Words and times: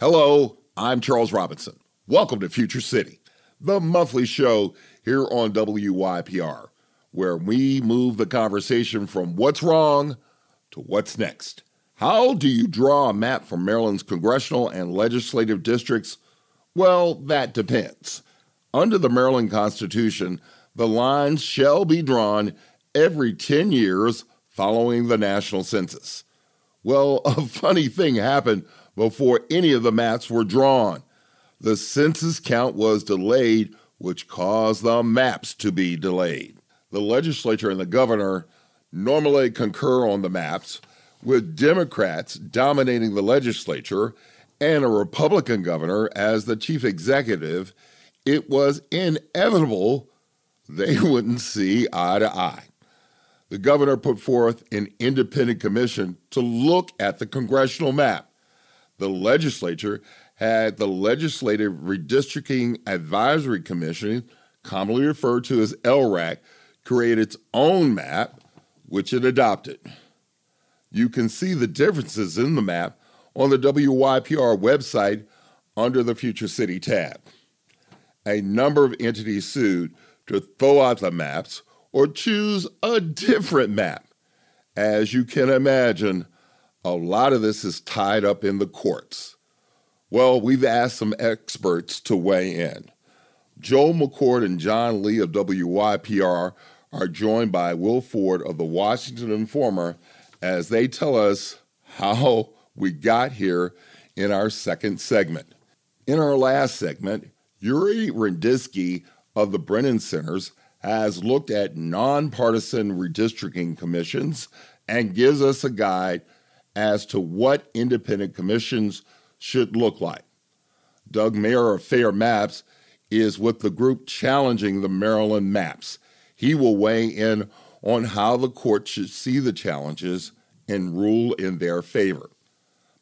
Hello, 0.00 0.56
I'm 0.78 1.02
Charles 1.02 1.30
Robinson. 1.30 1.78
Welcome 2.06 2.40
to 2.40 2.48
Future 2.48 2.80
City, 2.80 3.20
the 3.60 3.80
monthly 3.80 4.24
show 4.24 4.74
here 5.04 5.26
on 5.26 5.52
WYPR, 5.52 6.68
where 7.10 7.36
we 7.36 7.82
move 7.82 8.16
the 8.16 8.24
conversation 8.24 9.06
from 9.06 9.36
what's 9.36 9.62
wrong 9.62 10.16
to 10.70 10.80
what's 10.80 11.18
next. 11.18 11.64
How 11.96 12.32
do 12.32 12.48
you 12.48 12.66
draw 12.66 13.10
a 13.10 13.12
map 13.12 13.44
for 13.44 13.58
Maryland's 13.58 14.02
congressional 14.02 14.70
and 14.70 14.94
legislative 14.94 15.62
districts? 15.62 16.16
Well, 16.74 17.16
that 17.16 17.52
depends. 17.52 18.22
Under 18.72 18.96
the 18.96 19.10
Maryland 19.10 19.50
Constitution, 19.50 20.40
the 20.74 20.88
lines 20.88 21.42
shall 21.42 21.84
be 21.84 22.00
drawn 22.00 22.54
every 22.94 23.34
10 23.34 23.70
years 23.70 24.24
following 24.46 25.08
the 25.08 25.18
national 25.18 25.62
census. 25.62 26.24
Well, 26.82 27.18
a 27.26 27.42
funny 27.42 27.88
thing 27.88 28.14
happened 28.14 28.64
before 28.96 29.40
any 29.50 29.72
of 29.72 29.82
the 29.82 29.92
maps 29.92 30.30
were 30.30 30.44
drawn. 30.44 31.02
The 31.60 31.76
census 31.76 32.40
count 32.40 32.74
was 32.74 33.04
delayed, 33.04 33.74
which 33.98 34.28
caused 34.28 34.82
the 34.82 35.02
maps 35.02 35.54
to 35.54 35.70
be 35.70 35.96
delayed. 35.96 36.56
The 36.90 37.00
legislature 37.00 37.70
and 37.70 37.78
the 37.78 37.86
governor 37.86 38.46
normally 38.92 39.50
concur 39.50 40.08
on 40.08 40.22
the 40.22 40.30
maps, 40.30 40.80
with 41.22 41.54
Democrats 41.56 42.34
dominating 42.34 43.14
the 43.14 43.22
legislature 43.22 44.14
and 44.60 44.84
a 44.84 44.88
Republican 44.88 45.62
governor 45.62 46.08
as 46.16 46.44
the 46.44 46.56
chief 46.56 46.84
executive. 46.84 47.74
It 48.24 48.48
was 48.48 48.82
inevitable 48.90 50.08
they 50.68 50.98
wouldn't 51.00 51.40
see 51.40 51.86
eye 51.92 52.18
to 52.20 52.34
eye. 52.34 52.64
The 53.50 53.58
governor 53.58 53.96
put 53.96 54.20
forth 54.20 54.62
an 54.72 54.88
independent 54.98 55.60
commission 55.60 56.16
to 56.30 56.40
look 56.40 56.90
at 57.00 57.18
the 57.18 57.26
congressional 57.26 57.92
map 57.92 58.29
the 59.00 59.08
legislature 59.08 60.00
had 60.36 60.76
the 60.76 60.86
Legislative 60.86 61.72
Redistricting 61.72 62.78
Advisory 62.86 63.60
Commission, 63.60 64.28
commonly 64.62 65.04
referred 65.04 65.44
to 65.44 65.60
as 65.60 65.74
LRAC, 65.82 66.38
create 66.84 67.18
its 67.18 67.36
own 67.52 67.94
map, 67.94 68.40
which 68.86 69.12
it 69.12 69.24
adopted. 69.24 69.78
You 70.90 71.08
can 71.08 71.28
see 71.28 71.54
the 71.54 71.66
differences 71.66 72.38
in 72.38 72.54
the 72.54 72.62
map 72.62 72.98
on 73.34 73.50
the 73.50 73.58
WYPR 73.58 74.58
website 74.58 75.26
under 75.76 76.02
the 76.02 76.14
Future 76.14 76.48
City 76.48 76.80
tab. 76.80 77.20
A 78.26 78.40
number 78.40 78.84
of 78.84 78.94
entities 79.00 79.46
sued 79.46 79.94
to 80.26 80.40
throw 80.40 80.80
out 80.80 81.00
the 81.00 81.10
maps 81.10 81.62
or 81.92 82.06
choose 82.06 82.66
a 82.82 83.00
different 83.00 83.70
map. 83.70 84.06
As 84.76 85.12
you 85.12 85.24
can 85.24 85.48
imagine, 85.48 86.26
a 86.84 86.90
lot 86.90 87.32
of 87.32 87.42
this 87.42 87.64
is 87.64 87.80
tied 87.80 88.24
up 88.24 88.44
in 88.44 88.58
the 88.58 88.66
courts. 88.66 89.36
Well, 90.10 90.40
we've 90.40 90.64
asked 90.64 90.96
some 90.96 91.14
experts 91.18 92.00
to 92.00 92.16
weigh 92.16 92.54
in. 92.54 92.90
Joel 93.58 93.94
McCord 93.94 94.44
and 94.44 94.58
John 94.58 95.02
Lee 95.02 95.18
of 95.18 95.32
WYPR 95.32 96.54
are 96.92 97.08
joined 97.08 97.52
by 97.52 97.74
Will 97.74 98.00
Ford 98.00 98.42
of 98.42 98.58
the 98.58 98.64
Washington 98.64 99.30
Informer 99.30 99.96
as 100.42 100.68
they 100.68 100.88
tell 100.88 101.14
us 101.14 101.58
how 101.84 102.50
we 102.74 102.90
got 102.90 103.32
here 103.32 103.74
in 104.16 104.32
our 104.32 104.50
second 104.50 105.00
segment. 105.00 105.54
In 106.06 106.18
our 106.18 106.36
last 106.36 106.76
segment, 106.76 107.30
Yuri 107.60 108.10
Rudensky 108.10 109.04
of 109.36 109.52
the 109.52 109.58
Brennan 109.58 110.00
Centers 110.00 110.52
has 110.78 111.22
looked 111.22 111.50
at 111.50 111.76
nonpartisan 111.76 112.98
redistricting 112.98 113.76
commissions 113.76 114.48
and 114.88 115.14
gives 115.14 115.42
us 115.42 115.62
a 115.62 115.70
guide 115.70 116.22
as 116.76 117.04
to 117.06 117.20
what 117.20 117.70
independent 117.74 118.34
commissions 118.34 119.02
should 119.38 119.76
look 119.76 120.00
like. 120.00 120.22
Doug 121.10 121.34
Mayer 121.34 121.72
of 121.72 121.82
Fair 121.82 122.12
Maps 122.12 122.62
is 123.10 123.38
with 123.38 123.60
the 123.60 123.70
group 123.70 124.06
challenging 124.06 124.80
the 124.80 124.88
Maryland 124.88 125.52
maps. 125.52 125.98
He 126.36 126.54
will 126.54 126.76
weigh 126.76 127.06
in 127.06 127.50
on 127.82 128.04
how 128.04 128.36
the 128.36 128.50
court 128.50 128.86
should 128.86 129.10
see 129.10 129.38
the 129.38 129.52
challenges 129.52 130.32
and 130.68 130.96
rule 130.96 131.34
in 131.34 131.58
their 131.58 131.82
favor. 131.82 132.30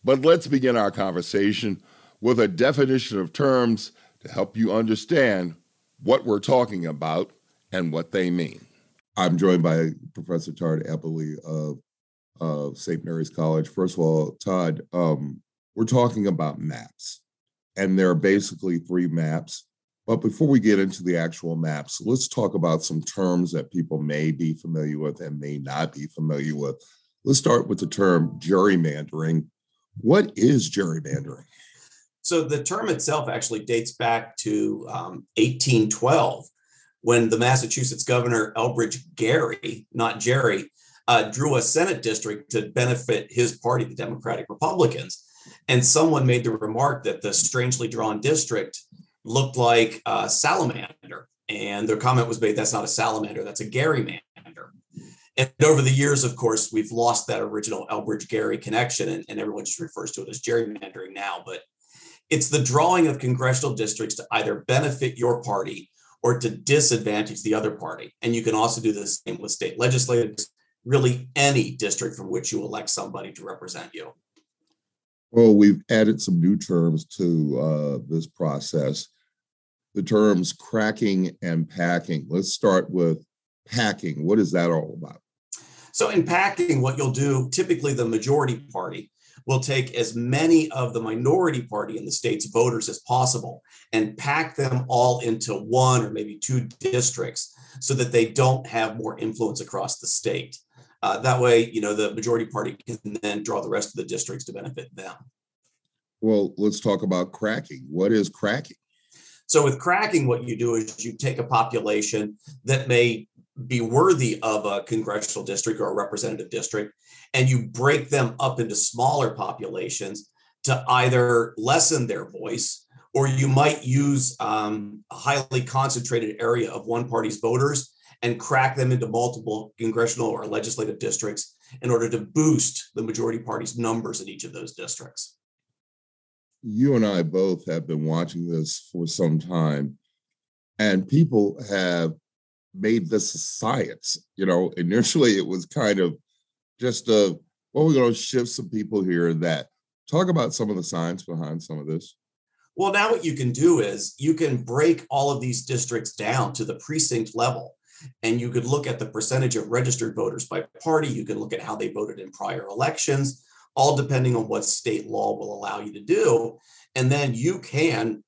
But 0.02 0.22
let's 0.22 0.46
begin 0.46 0.76
our 0.76 0.90
conversation 0.90 1.82
with 2.20 2.40
a 2.40 2.48
definition 2.48 3.18
of 3.18 3.32
terms 3.32 3.92
to 4.20 4.32
help 4.32 4.56
you 4.56 4.72
understand 4.72 5.54
what 6.02 6.24
we're 6.24 6.40
talking 6.40 6.86
about 6.86 7.32
and 7.72 7.92
what 7.92 8.12
they 8.12 8.30
mean. 8.30 8.64
I'm 9.16 9.36
joined 9.36 9.62
by 9.62 9.90
Professor 10.14 10.52
Todd 10.52 10.84
Eberly 10.88 11.38
of 11.44 11.80
of 12.40 12.78
St. 12.78 13.04
Mary's 13.04 13.30
College. 13.30 13.68
First 13.68 13.94
of 13.94 14.00
all, 14.00 14.32
Todd, 14.44 14.82
um, 14.92 15.42
we're 15.74 15.84
talking 15.84 16.26
about 16.26 16.58
maps, 16.58 17.22
and 17.76 17.98
there 17.98 18.10
are 18.10 18.14
basically 18.14 18.78
three 18.78 19.06
maps. 19.06 19.66
But 20.06 20.16
before 20.16 20.48
we 20.48 20.58
get 20.58 20.78
into 20.78 21.04
the 21.04 21.16
actual 21.16 21.54
maps, 21.54 22.00
let's 22.04 22.28
talk 22.28 22.54
about 22.54 22.82
some 22.82 23.02
terms 23.02 23.52
that 23.52 23.70
people 23.70 23.98
may 24.02 24.30
be 24.30 24.54
familiar 24.54 24.98
with 24.98 25.20
and 25.20 25.38
may 25.38 25.58
not 25.58 25.92
be 25.92 26.06
familiar 26.06 26.56
with. 26.56 26.82
Let's 27.24 27.38
start 27.38 27.68
with 27.68 27.78
the 27.78 27.86
term 27.86 28.38
gerrymandering. 28.40 29.46
What 30.00 30.32
is 30.34 30.70
gerrymandering? 30.70 31.44
So, 32.22 32.42
the 32.42 32.62
term 32.62 32.88
itself 32.88 33.28
actually 33.28 33.64
dates 33.64 33.92
back 33.92 34.36
to 34.38 34.86
um, 34.88 35.26
1812 35.36 36.46
when 37.02 37.28
the 37.28 37.38
Massachusetts 37.38 38.04
governor 38.04 38.52
Elbridge 38.56 38.98
Gerry, 39.14 39.86
not 39.92 40.20
Jerry, 40.20 40.70
uh, 41.08 41.30
drew 41.30 41.56
a 41.56 41.62
Senate 41.62 42.02
district 42.02 42.50
to 42.50 42.68
benefit 42.68 43.32
his 43.32 43.58
party, 43.58 43.84
the 43.84 43.94
Democratic 43.94 44.46
Republicans. 44.48 45.24
And 45.66 45.84
someone 45.84 46.26
made 46.26 46.44
the 46.44 46.50
remark 46.50 47.04
that 47.04 47.22
the 47.22 47.32
strangely 47.32 47.88
drawn 47.88 48.20
district 48.20 48.82
looked 49.24 49.56
like 49.56 50.02
a 50.04 50.28
salamander. 50.28 51.28
And 51.48 51.88
their 51.88 51.96
comment 51.96 52.28
was 52.28 52.40
made 52.40 52.56
that's 52.56 52.74
not 52.74 52.84
a 52.84 52.88
salamander, 52.88 53.42
that's 53.42 53.62
a 53.62 53.70
gerrymander. 53.70 54.20
And 55.38 55.50
over 55.64 55.80
the 55.80 55.90
years, 55.90 56.24
of 56.24 56.36
course, 56.36 56.72
we've 56.72 56.90
lost 56.90 57.28
that 57.28 57.40
original 57.40 57.86
Elbridge 57.90 58.28
Gerry 58.28 58.58
connection, 58.58 59.08
and, 59.08 59.24
and 59.28 59.40
everyone 59.40 59.64
just 59.64 59.80
refers 59.80 60.10
to 60.12 60.22
it 60.22 60.28
as 60.28 60.42
gerrymandering 60.42 61.14
now. 61.14 61.42
But 61.46 61.60
it's 62.28 62.50
the 62.50 62.62
drawing 62.62 63.06
of 63.06 63.20
congressional 63.20 63.74
districts 63.74 64.16
to 64.16 64.26
either 64.32 64.64
benefit 64.66 65.16
your 65.16 65.40
party 65.42 65.90
or 66.22 66.38
to 66.40 66.50
disadvantage 66.50 67.42
the 67.42 67.54
other 67.54 67.70
party. 67.70 68.12
And 68.20 68.34
you 68.34 68.42
can 68.42 68.56
also 68.56 68.80
do 68.80 68.92
the 68.92 69.06
same 69.06 69.38
with 69.40 69.52
state 69.52 69.78
legislatures 69.78 70.50
really 70.88 71.28
any 71.36 71.72
district 71.72 72.16
from 72.16 72.30
which 72.30 72.50
you 72.50 72.64
elect 72.64 72.88
somebody 72.88 73.30
to 73.30 73.44
represent 73.44 73.90
you. 73.92 74.14
Well, 75.30 75.54
we've 75.54 75.82
added 75.90 76.20
some 76.22 76.40
new 76.40 76.56
terms 76.56 77.04
to 77.16 77.60
uh, 77.60 77.98
this 78.08 78.26
process. 78.26 79.08
The 79.94 80.02
terms 80.02 80.54
cracking 80.54 81.36
and 81.42 81.68
packing. 81.68 82.26
Let's 82.30 82.54
start 82.54 82.90
with 82.90 83.22
packing. 83.66 84.24
What 84.24 84.38
is 84.38 84.52
that 84.52 84.70
all 84.70 84.96
about? 84.96 85.20
So, 85.92 86.08
in 86.08 86.24
packing, 86.24 86.80
what 86.80 86.96
you'll 86.96 87.10
do, 87.10 87.50
typically 87.50 87.92
the 87.92 88.06
majority 88.06 88.66
party 88.72 89.10
will 89.46 89.60
take 89.60 89.94
as 89.94 90.14
many 90.14 90.70
of 90.70 90.94
the 90.94 91.00
minority 91.00 91.62
party 91.62 91.98
in 91.98 92.04
the 92.04 92.12
state's 92.12 92.46
voters 92.46 92.88
as 92.88 93.00
possible 93.00 93.62
and 93.92 94.16
pack 94.16 94.56
them 94.56 94.84
all 94.88 95.20
into 95.20 95.54
one 95.54 96.02
or 96.04 96.10
maybe 96.10 96.38
two 96.38 96.68
districts 96.80 97.54
so 97.80 97.94
that 97.94 98.12
they 98.12 98.26
don't 98.26 98.66
have 98.66 98.96
more 98.96 99.18
influence 99.18 99.60
across 99.60 99.98
the 99.98 100.06
state. 100.06 100.56
Uh, 101.02 101.18
that 101.18 101.40
way, 101.40 101.70
you 101.70 101.80
know, 101.80 101.94
the 101.94 102.14
majority 102.14 102.46
party 102.46 102.76
can 102.86 102.98
then 103.22 103.42
draw 103.42 103.60
the 103.60 103.68
rest 103.68 103.88
of 103.90 103.94
the 103.94 104.04
districts 104.04 104.44
to 104.46 104.52
benefit 104.52 104.94
them. 104.94 105.14
Well, 106.20 106.54
let's 106.56 106.80
talk 106.80 107.02
about 107.02 107.32
cracking. 107.32 107.86
What 107.88 108.12
is 108.12 108.28
cracking? 108.28 108.76
So, 109.46 109.64
with 109.64 109.78
cracking, 109.78 110.26
what 110.26 110.46
you 110.46 110.58
do 110.58 110.74
is 110.74 111.04
you 111.04 111.16
take 111.16 111.38
a 111.38 111.44
population 111.44 112.36
that 112.64 112.88
may 112.88 113.28
be 113.66 113.80
worthy 113.80 114.38
of 114.42 114.66
a 114.66 114.82
congressional 114.82 115.44
district 115.44 115.80
or 115.80 115.90
a 115.90 115.94
representative 115.94 116.50
district, 116.50 116.92
and 117.32 117.48
you 117.48 117.68
break 117.68 118.08
them 118.08 118.34
up 118.40 118.60
into 118.60 118.74
smaller 118.74 119.34
populations 119.34 120.30
to 120.64 120.84
either 120.88 121.54
lessen 121.56 122.06
their 122.06 122.28
voice 122.28 122.86
or 123.14 123.26
you 123.26 123.48
might 123.48 123.84
use 123.84 124.36
um, 124.40 125.02
a 125.10 125.14
highly 125.14 125.62
concentrated 125.62 126.36
area 126.40 126.70
of 126.70 126.86
one 126.86 127.08
party's 127.08 127.38
voters 127.38 127.94
and 128.22 128.40
crack 128.40 128.76
them 128.76 128.92
into 128.92 129.06
multiple 129.06 129.72
congressional 129.78 130.28
or 130.28 130.46
legislative 130.46 130.98
districts 130.98 131.56
in 131.82 131.90
order 131.90 132.08
to 132.08 132.18
boost 132.18 132.90
the 132.94 133.02
majority 133.02 133.38
party's 133.38 133.78
numbers 133.78 134.20
in 134.20 134.28
each 134.28 134.44
of 134.44 134.52
those 134.52 134.74
districts. 134.74 135.36
You 136.62 136.96
and 136.96 137.06
I 137.06 137.22
both 137.22 137.66
have 137.70 137.86
been 137.86 138.04
watching 138.04 138.48
this 138.50 138.88
for 138.92 139.06
some 139.06 139.38
time, 139.38 139.98
and 140.78 141.06
people 141.06 141.62
have 141.70 142.14
made 142.74 143.08
this 143.08 143.34
a 143.34 143.38
science. 143.38 144.18
You 144.36 144.46
know, 144.46 144.70
initially 144.76 145.36
it 145.36 145.46
was 145.46 145.66
kind 145.66 146.00
of 146.00 146.16
just 146.80 147.08
a, 147.08 147.38
well, 147.72 147.86
we're 147.86 147.94
going 147.94 148.12
to 148.12 148.18
shift 148.18 148.48
some 148.48 148.68
people 148.68 149.02
here 149.02 149.28
and 149.28 149.42
that. 149.42 149.68
Talk 150.10 150.28
about 150.28 150.54
some 150.54 150.70
of 150.70 150.76
the 150.76 150.82
science 150.82 151.22
behind 151.22 151.62
some 151.62 151.78
of 151.78 151.86
this. 151.86 152.16
Well, 152.76 152.92
now 152.92 153.10
what 153.10 153.24
you 153.24 153.34
can 153.34 153.52
do 153.52 153.80
is 153.80 154.14
you 154.18 154.34
can 154.34 154.62
break 154.62 155.04
all 155.10 155.30
of 155.30 155.40
these 155.40 155.66
districts 155.66 156.14
down 156.14 156.52
to 156.54 156.64
the 156.64 156.76
precinct 156.76 157.32
level 157.34 157.74
and 158.22 158.40
you 158.40 158.50
could 158.50 158.64
look 158.64 158.86
at 158.86 158.98
the 158.98 159.06
percentage 159.06 159.56
of 159.56 159.68
registered 159.68 160.14
voters 160.14 160.46
by 160.46 160.64
party. 160.82 161.08
You 161.08 161.24
could 161.24 161.36
look 161.36 161.52
at 161.52 161.62
how 161.62 161.76
they 161.76 161.92
voted 161.92 162.18
in 162.18 162.30
prior 162.30 162.66
elections, 162.66 163.44
all 163.74 163.96
depending 163.96 164.36
on 164.36 164.48
what 164.48 164.64
state 164.64 165.06
law 165.06 165.36
will 165.36 165.54
allow 165.54 165.80
you 165.80 165.92
to 165.92 166.00
do. 166.00 166.58
And 166.94 167.10
then 167.10 167.34
you 167.34 167.60
can, 167.60 168.22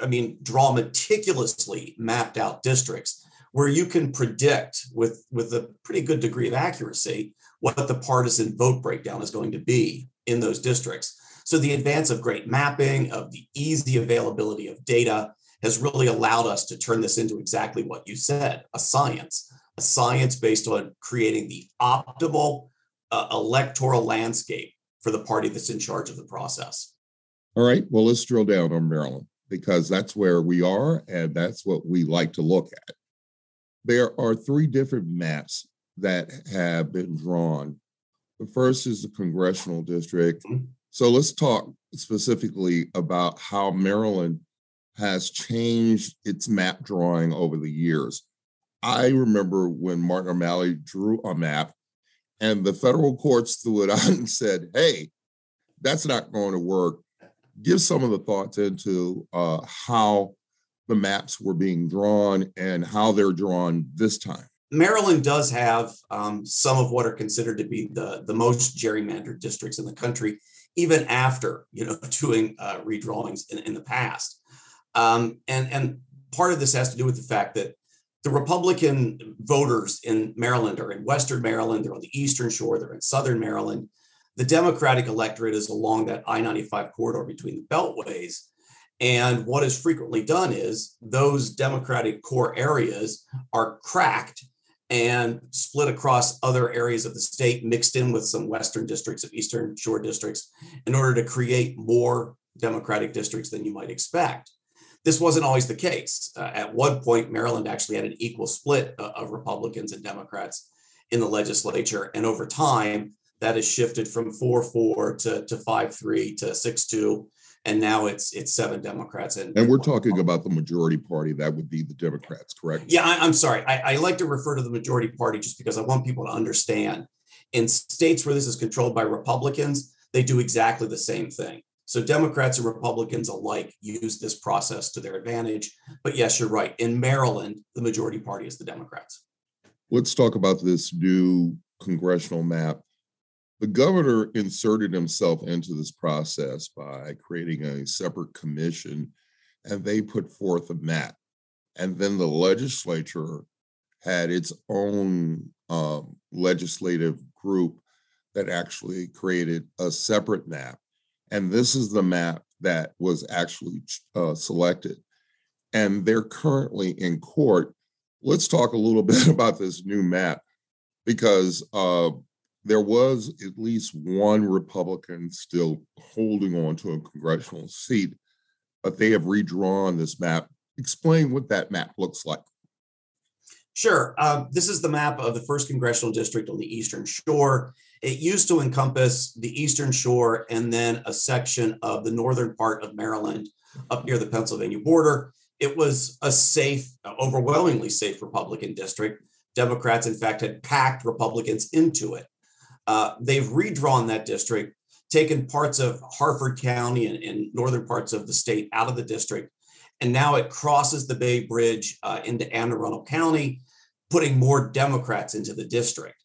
I 0.00 0.06
mean, 0.06 0.38
draw 0.42 0.72
meticulously 0.72 1.94
mapped 1.98 2.36
out 2.38 2.62
districts 2.62 3.26
where 3.52 3.68
you 3.68 3.86
can 3.86 4.12
predict 4.12 4.86
with, 4.94 5.24
with 5.30 5.52
a 5.52 5.70
pretty 5.84 6.02
good 6.02 6.20
degree 6.20 6.48
of 6.48 6.54
accuracy 6.54 7.34
what 7.60 7.76
the 7.76 7.94
partisan 7.94 8.56
vote 8.56 8.82
breakdown 8.82 9.22
is 9.22 9.30
going 9.30 9.52
to 9.52 9.58
be 9.58 10.08
in 10.26 10.40
those 10.40 10.58
districts. 10.58 11.18
So 11.44 11.58
the 11.58 11.74
advance 11.74 12.10
of 12.10 12.20
great 12.20 12.46
mapping, 12.46 13.12
of 13.12 13.30
the 13.30 13.46
easy 13.54 13.98
availability 13.98 14.68
of 14.68 14.84
data, 14.84 15.34
has 15.62 15.78
really 15.78 16.08
allowed 16.08 16.46
us 16.46 16.66
to 16.66 16.78
turn 16.78 17.00
this 17.00 17.18
into 17.18 17.38
exactly 17.38 17.82
what 17.82 18.06
you 18.06 18.16
said 18.16 18.64
a 18.74 18.78
science, 18.78 19.50
a 19.78 19.80
science 19.80 20.36
based 20.36 20.66
on 20.66 20.94
creating 21.00 21.48
the 21.48 21.66
optimal 21.80 22.70
uh, 23.10 23.28
electoral 23.30 24.04
landscape 24.04 24.72
for 25.00 25.10
the 25.10 25.24
party 25.24 25.48
that's 25.48 25.70
in 25.70 25.78
charge 25.78 26.10
of 26.10 26.16
the 26.16 26.24
process. 26.24 26.94
All 27.54 27.64
right. 27.66 27.84
Well, 27.90 28.06
let's 28.06 28.24
drill 28.24 28.44
down 28.44 28.72
on 28.72 28.88
Maryland 28.88 29.26
because 29.48 29.88
that's 29.88 30.16
where 30.16 30.40
we 30.40 30.62
are 30.62 31.02
and 31.08 31.34
that's 31.34 31.66
what 31.66 31.86
we 31.86 32.04
like 32.04 32.32
to 32.34 32.42
look 32.42 32.70
at. 32.88 32.94
There 33.84 34.18
are 34.18 34.34
three 34.34 34.66
different 34.66 35.08
maps 35.08 35.66
that 35.98 36.30
have 36.50 36.92
been 36.92 37.16
drawn. 37.16 37.78
The 38.40 38.46
first 38.46 38.86
is 38.86 39.02
the 39.02 39.10
congressional 39.10 39.82
district. 39.82 40.44
Mm-hmm. 40.44 40.64
So 40.90 41.10
let's 41.10 41.32
talk 41.32 41.70
specifically 41.94 42.88
about 42.94 43.38
how 43.38 43.70
Maryland 43.70 44.40
has 44.96 45.30
changed 45.30 46.16
its 46.24 46.48
map 46.48 46.82
drawing 46.82 47.32
over 47.32 47.56
the 47.56 47.70
years. 47.70 48.22
I 48.82 49.08
remember 49.08 49.68
when 49.68 50.00
Martin 50.00 50.30
O'Malley 50.30 50.74
drew 50.74 51.20
a 51.22 51.34
map 51.34 51.72
and 52.40 52.64
the 52.64 52.72
federal 52.72 53.16
courts 53.16 53.56
threw 53.56 53.84
it 53.84 53.90
out 53.90 54.08
and 54.08 54.28
said, 54.28 54.68
hey, 54.74 55.10
that's 55.80 56.06
not 56.06 56.32
going 56.32 56.52
to 56.52 56.58
work. 56.58 57.00
Give 57.60 57.80
some 57.80 58.02
of 58.02 58.10
the 58.10 58.18
thoughts 58.18 58.58
into 58.58 59.26
uh, 59.32 59.60
how 59.66 60.34
the 60.88 60.94
maps 60.94 61.40
were 61.40 61.54
being 61.54 61.88
drawn 61.88 62.52
and 62.56 62.84
how 62.84 63.12
they're 63.12 63.32
drawn 63.32 63.86
this 63.94 64.18
time. 64.18 64.46
Maryland 64.72 65.22
does 65.22 65.50
have 65.50 65.92
um, 66.10 66.46
some 66.46 66.78
of 66.78 66.90
what 66.90 67.06
are 67.06 67.12
considered 67.12 67.58
to 67.58 67.64
be 67.64 67.90
the, 67.92 68.24
the 68.26 68.34
most 68.34 68.76
gerrymandered 68.76 69.38
districts 69.38 69.78
in 69.78 69.84
the 69.84 69.92
country, 69.92 70.38
even 70.76 71.04
after 71.04 71.66
you 71.72 71.84
know 71.84 71.96
doing 72.20 72.56
uh, 72.58 72.80
redrawings 72.80 73.50
in, 73.50 73.58
in 73.58 73.74
the 73.74 73.82
past. 73.82 74.40
Um, 74.94 75.40
and, 75.48 75.72
and 75.72 76.00
part 76.32 76.52
of 76.52 76.60
this 76.60 76.74
has 76.74 76.90
to 76.90 76.96
do 76.96 77.04
with 77.04 77.16
the 77.16 77.22
fact 77.22 77.54
that 77.54 77.74
the 78.24 78.30
Republican 78.30 79.36
voters 79.40 80.00
in 80.04 80.32
Maryland 80.36 80.78
are 80.80 80.92
in 80.92 81.04
Western 81.04 81.42
Maryland, 81.42 81.84
they're 81.84 81.94
on 81.94 82.00
the 82.00 82.18
Eastern 82.20 82.50
Shore, 82.50 82.78
they're 82.78 82.94
in 82.94 83.00
Southern 83.00 83.40
Maryland. 83.40 83.88
The 84.36 84.44
Democratic 84.44 85.06
electorate 85.06 85.54
is 85.54 85.68
along 85.68 86.06
that 86.06 86.22
I 86.26 86.40
95 86.40 86.92
corridor 86.92 87.24
between 87.24 87.56
the 87.56 87.74
beltways. 87.74 88.48
And 89.00 89.44
what 89.46 89.64
is 89.64 89.80
frequently 89.80 90.24
done 90.24 90.52
is 90.52 90.96
those 91.02 91.50
Democratic 91.50 92.22
core 92.22 92.56
areas 92.56 93.26
are 93.52 93.78
cracked 93.82 94.44
and 94.88 95.40
split 95.50 95.88
across 95.88 96.38
other 96.42 96.72
areas 96.72 97.04
of 97.04 97.14
the 97.14 97.20
state, 97.20 97.64
mixed 97.64 97.96
in 97.96 98.12
with 98.12 98.24
some 98.24 98.48
Western 98.48 98.86
districts 98.86 99.24
of 99.24 99.32
Eastern 99.32 99.74
Shore 99.74 99.98
districts 99.98 100.50
in 100.86 100.94
order 100.94 101.14
to 101.14 101.28
create 101.28 101.76
more 101.76 102.36
Democratic 102.58 103.12
districts 103.12 103.50
than 103.50 103.64
you 103.64 103.72
might 103.72 103.90
expect. 103.90 104.50
This 105.04 105.20
wasn't 105.20 105.44
always 105.44 105.66
the 105.66 105.74
case. 105.74 106.32
Uh, 106.36 106.50
at 106.54 106.74
one 106.74 107.00
point, 107.00 107.32
Maryland 107.32 107.66
actually 107.66 107.96
had 107.96 108.04
an 108.04 108.14
equal 108.18 108.46
split 108.46 108.94
uh, 108.98 109.10
of 109.16 109.30
Republicans 109.30 109.92
and 109.92 110.02
Democrats 110.02 110.68
in 111.10 111.20
the 111.20 111.26
legislature. 111.26 112.10
And 112.14 112.24
over 112.24 112.46
time, 112.46 113.12
that 113.40 113.56
has 113.56 113.70
shifted 113.70 114.06
from 114.08 114.32
4 114.32 114.62
4 114.62 115.16
to, 115.16 115.44
to 115.46 115.56
5 115.56 115.94
3 115.94 116.34
to 116.36 116.54
6 116.54 116.86
2. 116.86 117.28
And 117.64 117.80
now 117.80 118.06
it's 118.06 118.32
it's 118.32 118.52
seven 118.52 118.80
Democrats. 118.80 119.36
And, 119.36 119.56
and 119.56 119.68
we're 119.68 119.78
talking 119.78 120.18
about 120.18 120.42
the 120.42 120.50
majority 120.50 120.96
party. 120.96 121.32
That 121.32 121.54
would 121.54 121.70
be 121.70 121.82
the 121.82 121.94
Democrats, 121.94 122.54
correct? 122.54 122.86
Yeah, 122.88 123.02
I, 123.04 123.24
am 123.24 123.32
sorry. 123.32 123.64
I, 123.66 123.92
I 123.92 123.96
like 123.96 124.18
to 124.18 124.26
refer 124.26 124.56
to 124.56 124.62
the 124.62 124.70
majority 124.70 125.08
party 125.08 125.38
just 125.38 125.58
because 125.58 125.78
I 125.78 125.82
want 125.82 126.04
people 126.04 126.26
to 126.26 126.32
understand. 126.32 127.06
In 127.52 127.68
states 127.68 128.26
where 128.26 128.34
this 128.34 128.48
is 128.48 128.56
controlled 128.56 128.96
by 128.96 129.02
Republicans, 129.02 129.94
they 130.12 130.24
do 130.24 130.40
exactly 130.40 130.88
the 130.88 130.98
same 130.98 131.30
thing. 131.30 131.62
So 131.84 132.02
Democrats 132.02 132.58
and 132.58 132.66
Republicans 132.66 133.28
alike 133.28 133.74
use 133.80 134.18
this 134.18 134.38
process 134.38 134.92
to 134.92 135.00
their 135.00 135.16
advantage. 135.16 135.72
But 136.04 136.16
yes, 136.16 136.38
you're 136.38 136.48
right. 136.48 136.74
In 136.78 136.98
Maryland, 136.98 137.60
the 137.74 137.82
majority 137.82 138.18
party 138.18 138.46
is 138.46 138.56
the 138.56 138.64
Democrats. 138.64 139.24
Let's 139.90 140.14
talk 140.14 140.34
about 140.34 140.62
this 140.62 140.94
new 140.94 141.56
congressional 141.82 142.42
map. 142.42 142.80
The 143.60 143.66
governor 143.66 144.30
inserted 144.34 144.92
himself 144.92 145.42
into 145.46 145.74
this 145.74 145.92
process 145.92 146.68
by 146.68 147.14
creating 147.22 147.64
a 147.64 147.86
separate 147.86 148.32
commission, 148.34 149.12
and 149.64 149.84
they 149.84 150.00
put 150.00 150.30
forth 150.30 150.70
a 150.70 150.74
map. 150.74 151.14
And 151.76 151.98
then 151.98 152.18
the 152.18 152.26
legislature 152.26 153.44
had 154.02 154.30
its 154.30 154.52
own 154.68 155.50
um, 155.68 156.16
legislative 156.32 157.20
group 157.34 157.78
that 158.34 158.48
actually 158.48 159.08
created 159.08 159.68
a 159.78 159.90
separate 159.90 160.48
map 160.48 160.78
and 161.32 161.50
this 161.50 161.74
is 161.74 161.90
the 161.90 162.02
map 162.02 162.42
that 162.60 162.92
was 163.00 163.26
actually 163.30 163.82
uh, 164.14 164.34
selected. 164.34 164.98
And 165.72 166.04
they're 166.04 166.22
currently 166.22 166.90
in 166.90 167.20
court. 167.20 167.74
Let's 168.22 168.46
talk 168.46 168.74
a 168.74 168.78
little 168.78 169.02
bit 169.12 169.26
about 169.26 169.58
this 169.58 169.84
new 169.84 170.02
map 170.02 170.42
because 171.06 171.66
uh, 171.72 172.10
there 172.64 172.82
was 172.82 173.30
at 173.44 173.58
least 173.58 173.94
one 173.94 174.44
Republican 174.44 175.30
still 175.32 175.78
holding 175.98 176.54
on 176.54 176.76
to 176.76 176.92
a 176.92 177.00
congressional 177.00 177.66
seat, 177.66 178.14
but 178.82 178.98
they 178.98 179.10
have 179.10 179.26
redrawn 179.26 179.96
this 179.96 180.20
map. 180.20 180.48
Explain 180.76 181.32
what 181.32 181.48
that 181.48 181.70
map 181.70 181.92
looks 181.96 182.26
like. 182.26 182.42
Sure. 183.74 184.14
Uh, 184.18 184.44
this 184.50 184.68
is 184.68 184.82
the 184.82 184.88
map 184.88 185.18
of 185.18 185.34
the 185.34 185.40
first 185.40 185.68
congressional 185.68 186.12
district 186.12 186.50
on 186.50 186.58
the 186.58 186.76
Eastern 186.76 187.06
Shore. 187.06 187.74
It 188.02 188.18
used 188.18 188.48
to 188.48 188.60
encompass 188.60 189.32
the 189.34 189.48
Eastern 189.60 189.92
Shore 189.92 190.46
and 190.50 190.72
then 190.72 191.02
a 191.06 191.12
section 191.12 191.78
of 191.82 192.04
the 192.04 192.10
northern 192.10 192.54
part 192.56 192.84
of 192.84 192.94
Maryland 192.94 193.48
up 193.90 194.04
near 194.04 194.18
the 194.18 194.26
Pennsylvania 194.26 194.78
border. 194.78 195.32
It 195.60 195.76
was 195.76 196.18
a 196.22 196.32
safe, 196.32 196.90
overwhelmingly 197.06 197.88
safe 197.88 198.20
Republican 198.20 198.74
district. 198.74 199.22
Democrats, 199.54 200.06
in 200.06 200.14
fact, 200.14 200.40
had 200.40 200.62
packed 200.62 201.04
Republicans 201.04 201.68
into 201.72 202.14
it. 202.14 202.26
Uh, 202.86 203.14
they've 203.20 203.48
redrawn 203.50 204.08
that 204.08 204.26
district, 204.26 204.74
taken 205.10 205.46
parts 205.46 205.78
of 205.78 206.02
Harford 206.02 206.60
County 206.60 207.06
and, 207.06 207.22
and, 207.22 207.54
northern 207.54 207.86
parts 207.86 208.12
of 208.12 208.26
the 208.26 208.32
state 208.32 208.68
out 208.72 208.88
of 208.88 208.96
the 208.96 209.04
district, 209.04 209.52
and 210.02 210.12
now 210.12 210.34
it 210.34 210.50
crosses 210.50 211.06
the 211.06 211.14
Bay 211.14 211.44
Bridge 211.44 211.96
uh, 212.02 212.20
into 212.24 212.52
Anne 212.52 212.72
Arundel 212.72 213.04
County, 213.04 213.60
putting 214.10 214.36
more 214.36 214.68
Democrats 214.68 215.34
into 215.34 215.54
the 215.54 215.64
district. 215.64 216.16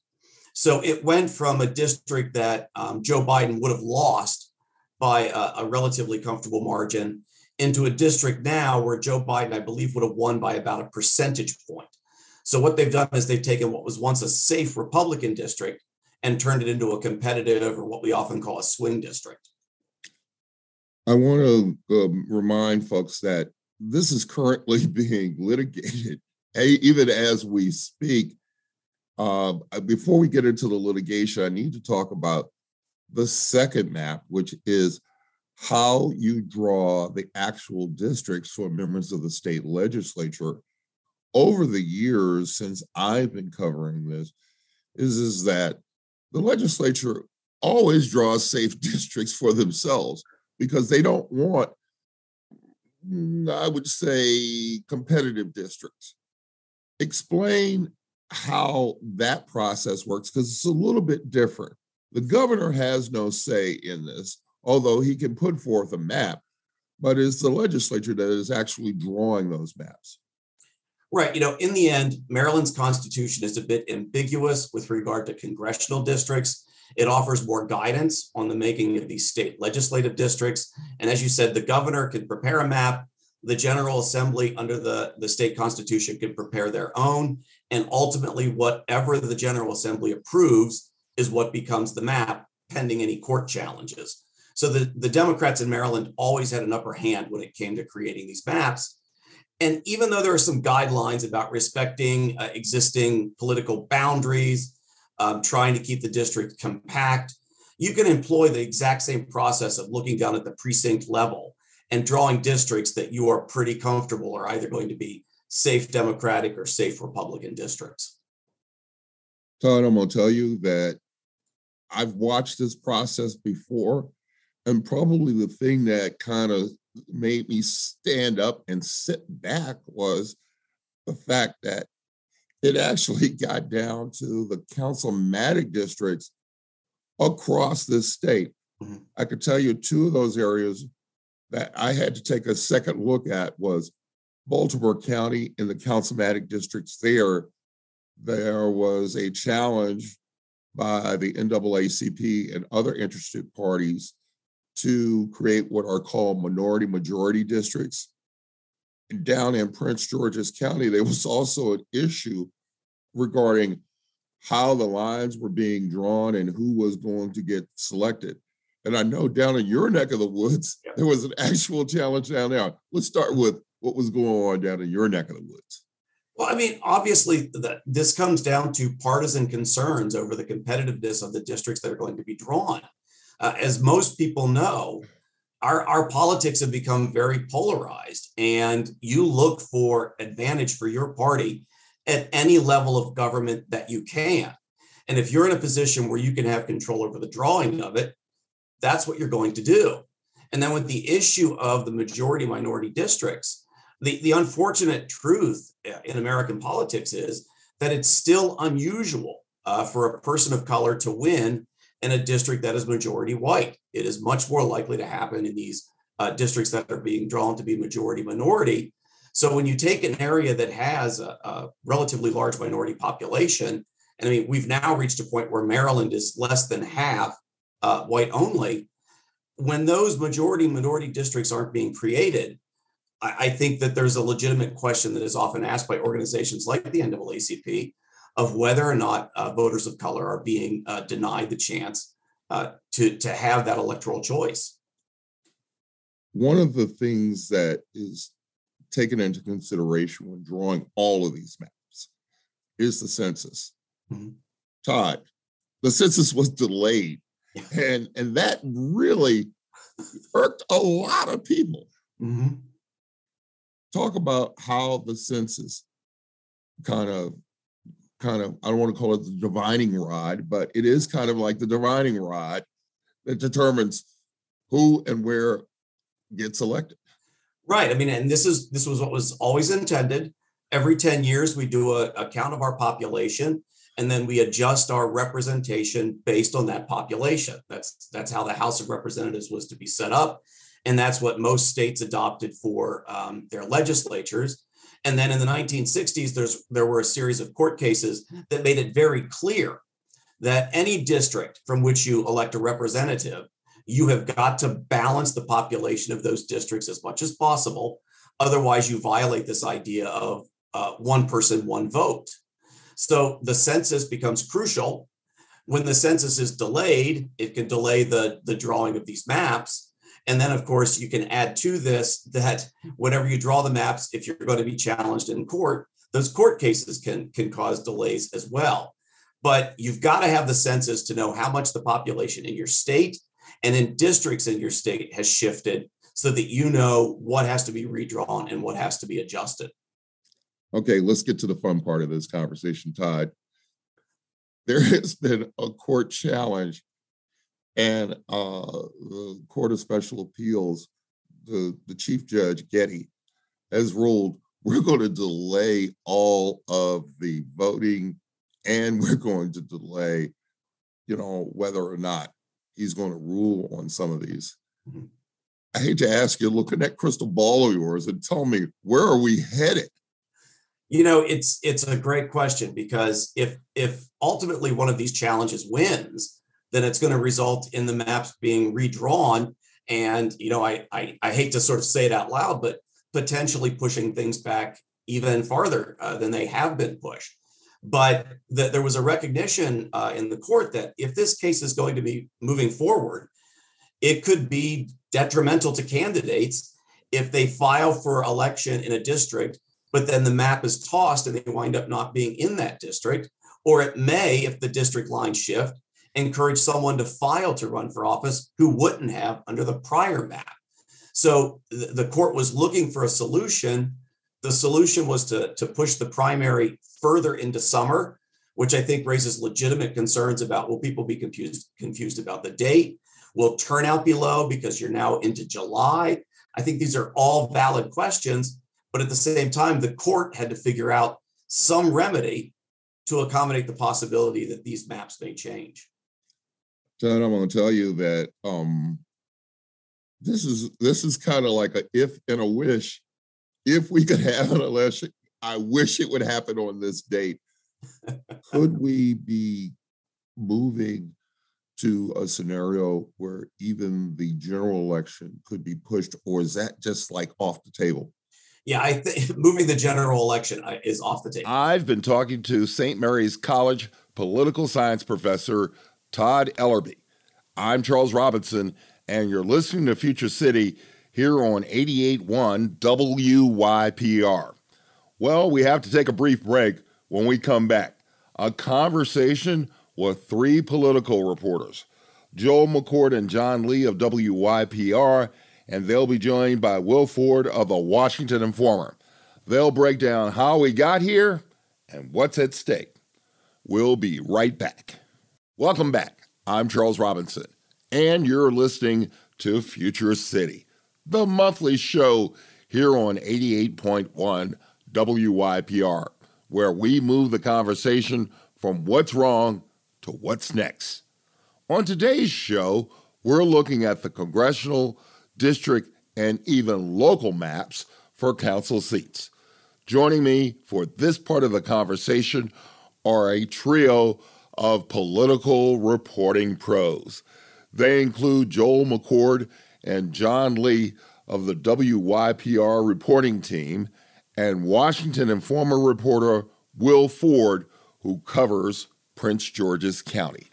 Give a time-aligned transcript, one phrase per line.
[0.54, 4.52] So it went from a district that um, Joe Biden would have lost
[5.00, 7.22] by a, a, relatively comfortable margin
[7.60, 10.90] into a district now where Joe Biden, I believe, would have won by about a
[10.90, 11.88] percentage point.
[12.44, 15.84] So what they've done is they've taken what was once a safe Republican district
[16.24, 19.50] and turned it into a competitive or what we often call a swing district.
[21.06, 26.22] I want to um, remind folks that this is currently being litigated,
[26.56, 28.36] even as we speak.
[29.18, 29.54] Uh,
[29.86, 32.52] before we get into the litigation, I need to talk about
[33.12, 35.02] the second map, which is
[35.58, 40.58] how you draw the actual districts for members of the state legislature.
[41.34, 44.32] Over the years since I've been covering this,
[44.96, 45.78] is, is that
[46.32, 47.24] the legislature
[47.62, 50.24] always draws safe districts for themselves
[50.60, 51.70] because they don't want,
[53.06, 56.16] Mm, I would say, competitive districts.
[57.00, 57.92] Explain
[58.30, 61.74] how that process works because it's a little bit different.
[62.12, 66.42] The governor has no say in this, although he can put forth a map,
[67.00, 70.20] but it's the legislature that is actually drawing those maps.
[71.12, 71.34] Right.
[71.34, 76.02] You know, in the end, Maryland's constitution is a bit ambiguous with regard to congressional
[76.02, 76.67] districts.
[76.96, 80.74] It offers more guidance on the making of these state legislative districts.
[81.00, 83.08] And as you said, the governor can prepare a map.
[83.44, 87.40] The General Assembly, under the, the state constitution, can prepare their own.
[87.70, 93.48] And ultimately, whatever the General Assembly approves is what becomes the map, pending any court
[93.48, 94.24] challenges.
[94.56, 97.86] So the, the Democrats in Maryland always had an upper hand when it came to
[97.86, 99.00] creating these maps.
[99.60, 104.77] And even though there are some guidelines about respecting uh, existing political boundaries,
[105.20, 107.34] um, trying to keep the district compact,
[107.78, 111.56] you can employ the exact same process of looking down at the precinct level
[111.92, 116.58] and drawing districts that you are pretty comfortable are either going to be safe Democratic
[116.58, 118.20] or safe Republican districts.
[119.62, 121.00] Todd, I'm going to tell you that
[121.90, 124.10] I've watched this process before
[124.66, 126.70] and probably the thing that kind of
[127.08, 130.36] made me stand up and sit back was
[131.06, 131.88] the fact that
[132.62, 136.32] it actually got down to the councilmatic districts
[137.20, 138.52] across the state.
[138.82, 138.98] Mm-hmm.
[139.18, 140.86] I could tell you two of those areas
[141.50, 143.92] that I had to take a second look at was
[144.46, 147.46] Baltimore County in the councilmatic districts there.
[148.22, 150.18] There was a challenge
[150.76, 154.14] by the NAACP and other interested parties
[154.78, 158.10] to create what are called minority majority districts.
[159.24, 162.48] Down in Prince George's County, there was also an issue
[163.14, 163.82] regarding
[164.44, 168.38] how the lines were being drawn and who was going to get selected.
[168.86, 172.30] And I know down in your neck of the woods, there was an actual challenge
[172.30, 172.74] down there.
[172.92, 175.86] Let's start with what was going on down in your neck of the woods.
[176.36, 181.34] Well, I mean, obviously, the, this comes down to partisan concerns over the competitiveness of
[181.34, 182.82] the districts that are going to be drawn
[183.40, 185.04] uh, as most people know,
[185.62, 191.66] our, our politics have become very polarized, and you look for advantage for your party
[192.06, 194.56] at any level of government that you can.
[195.08, 197.96] And if you're in a position where you can have control over the drawing of
[197.96, 198.14] it,
[198.82, 200.02] that's what you're going to do.
[200.52, 203.66] And then with the issue of the majority minority districts,
[204.02, 207.48] the, the unfortunate truth uh, in American politics is
[207.80, 211.68] that it's still unusual uh, for a person of color to win
[212.02, 213.78] in a district that is majority white.
[213.94, 215.90] It is much more likely to happen in these
[216.20, 218.94] uh, districts that are being drawn to be majority minority.
[219.34, 223.86] So when you take an area that has a, a relatively large minority population,
[224.20, 227.38] and I mean, we've now reached a point where Maryland is less than half
[227.82, 228.88] uh, white only.
[229.58, 232.60] When those majority minority districts aren't being created,
[233.22, 236.92] I, I think that there's a legitimate question that is often asked by organizations like
[236.92, 237.94] the NAACP
[238.38, 242.16] of whether or not uh, voters of color are being uh, denied the chance
[242.52, 244.78] uh, to, to have that electoral choice.
[246.34, 248.32] One of the things that is
[248.92, 252.10] taken into consideration when drawing all of these maps
[252.78, 253.74] is the census.
[254.12, 254.30] Mm-hmm.
[254.86, 255.22] Todd,
[255.82, 257.20] the census was delayed,
[257.76, 259.48] and, and that really
[260.36, 261.88] irked a lot of people.
[262.22, 262.56] Mm-hmm.
[263.94, 265.84] Talk about how the census
[266.84, 267.34] kind of
[268.20, 271.30] kind of, I don't want to call it the divining rod, but it is kind
[271.30, 272.64] of like the divining rod
[273.26, 274.06] that determines
[274.70, 275.62] who and where
[276.36, 276.98] gets elected.
[277.68, 277.92] Right.
[277.92, 280.34] I mean, and this is this was what was always intended.
[280.72, 283.64] Every 10 years, we do a, a count of our population
[283.98, 287.56] and then we adjust our representation based on that population.
[287.68, 290.42] That's that's how the House of Representatives was to be set up,
[290.86, 294.64] and that's what most states adopted for um, their legislatures.
[295.06, 298.78] And then in the 1960s, there's there were a series of court cases that made
[298.78, 299.80] it very clear
[300.40, 303.46] that any district from which you elect a representative,
[303.86, 308.00] you have got to balance the population of those districts as much as possible.
[308.40, 312.30] Otherwise, you violate this idea of uh, one person, one vote.
[312.96, 315.08] So the census becomes crucial.
[315.66, 319.94] When the census is delayed, it can delay the, the drawing of these maps.
[320.28, 324.10] And then, of course, you can add to this that whenever you draw the maps,
[324.14, 328.34] if you're going to be challenged in court, those court cases can, can cause delays
[328.34, 328.94] as well.
[329.42, 332.68] But you've got to have the census to know how much the population in your
[332.68, 333.18] state
[333.64, 337.72] and in districts in your state has shifted so that you know what has to
[337.72, 339.72] be redrawn and what has to be adjusted.
[340.74, 343.32] Okay, let's get to the fun part of this conversation, Todd.
[344.66, 346.84] There has been a court challenge
[347.78, 350.88] and uh, the Court of Special Appeals,
[351.46, 353.10] the, the Chief Judge Getty,
[353.72, 358.20] has ruled we're going to delay all of the voting
[358.66, 360.34] and we're going to delay,
[361.06, 362.32] you know, whether or not
[362.76, 364.58] he's going to rule on some of these.
[364.90, 365.06] Mm-hmm.
[365.76, 368.68] I hate to ask you, look at that crystal ball of yours and tell me
[368.82, 369.90] where are we headed?
[370.90, 375.68] You know, it's it's a great question because if if ultimately one of these challenges
[375.70, 379.56] wins, then it's going to result in the maps being redrawn.
[379.90, 382.80] And, you know, I, I, I hate to sort of say it out loud, but
[383.14, 387.36] potentially pushing things back even farther uh, than they have been pushed.
[387.84, 391.74] But that there was a recognition uh, in the court that if this case is
[391.74, 393.30] going to be moving forward,
[394.02, 396.76] it could be detrimental to candidates
[397.12, 399.60] if they file for election in a district,
[399.94, 403.30] but then the map is tossed and they wind up not being in that district.
[403.64, 405.74] Or it may, if the district lines shift,
[406.18, 410.54] encourage someone to file to run for office who wouldn't have under the prior map.
[411.14, 413.96] So the court was looking for a solution.
[414.44, 418.20] The solution was to, to push the primary further into summer,
[418.56, 423.00] which I think raises legitimate concerns about will people be confused confused about the date?
[423.36, 426.22] Will turnout be low because you're now into July?
[426.56, 428.60] I think these are all valid questions,
[428.92, 432.54] but at the same time, the court had to figure out some remedy
[433.08, 435.88] to accommodate the possibility that these maps may change.
[437.00, 439.00] John, I'm going to tell you that um,
[440.22, 443.02] this is this is kind of like a if and a wish.
[443.66, 445.12] If we could have an election,
[445.42, 447.40] I wish it would happen on this date.
[448.52, 449.72] could we be
[450.38, 451.14] moving
[451.82, 457.12] to a scenario where even the general election could be pushed, or is that just
[457.12, 458.12] like off the table?
[458.66, 461.50] Yeah, I think moving the general election uh, is off the table.
[461.50, 463.00] I've been talking to St.
[463.00, 465.72] Mary's College political science professor
[466.12, 466.96] Todd Eberly.
[467.56, 468.76] I'm Charles Robinson,
[469.08, 470.78] and you're listening to Future City
[471.12, 474.54] here on 88.1 WYPR.
[475.20, 477.98] Well, we have to take a brief break when we come back.
[478.38, 481.86] A conversation with three political reporters,
[482.36, 485.30] Joel McCord and John Lee of WYPR,
[485.68, 488.96] and they'll be joined by Will Ford of the Washington Informer.
[489.48, 491.42] They'll break down how we got here
[491.90, 492.94] and what's at stake.
[493.66, 494.96] We'll be right back.
[495.60, 496.28] Welcome back.
[496.46, 497.46] I'm Charles Robinson,
[497.92, 499.10] and you're listening
[499.40, 500.68] to Future City,
[501.04, 502.36] the monthly show
[502.68, 504.54] here on 88.1
[504.92, 506.06] WYPR,
[506.50, 509.64] where we move the conversation from what's wrong
[510.04, 511.02] to what's next.
[511.72, 512.92] On today's show,
[513.24, 515.00] we're looking at the congressional,
[515.38, 519.32] district, and even local maps for council seats.
[519.88, 522.54] Joining me for this part of the conversation
[523.04, 524.20] are a trio
[524.58, 527.24] of political reporting pros.
[527.74, 529.50] They include Joel McCord
[529.84, 530.94] and John Lee
[531.28, 533.90] of the WYPR reporting team
[534.38, 536.46] and Washington Informer reporter
[536.78, 537.66] Will Ford,
[538.02, 540.48] who covers Prince George's County.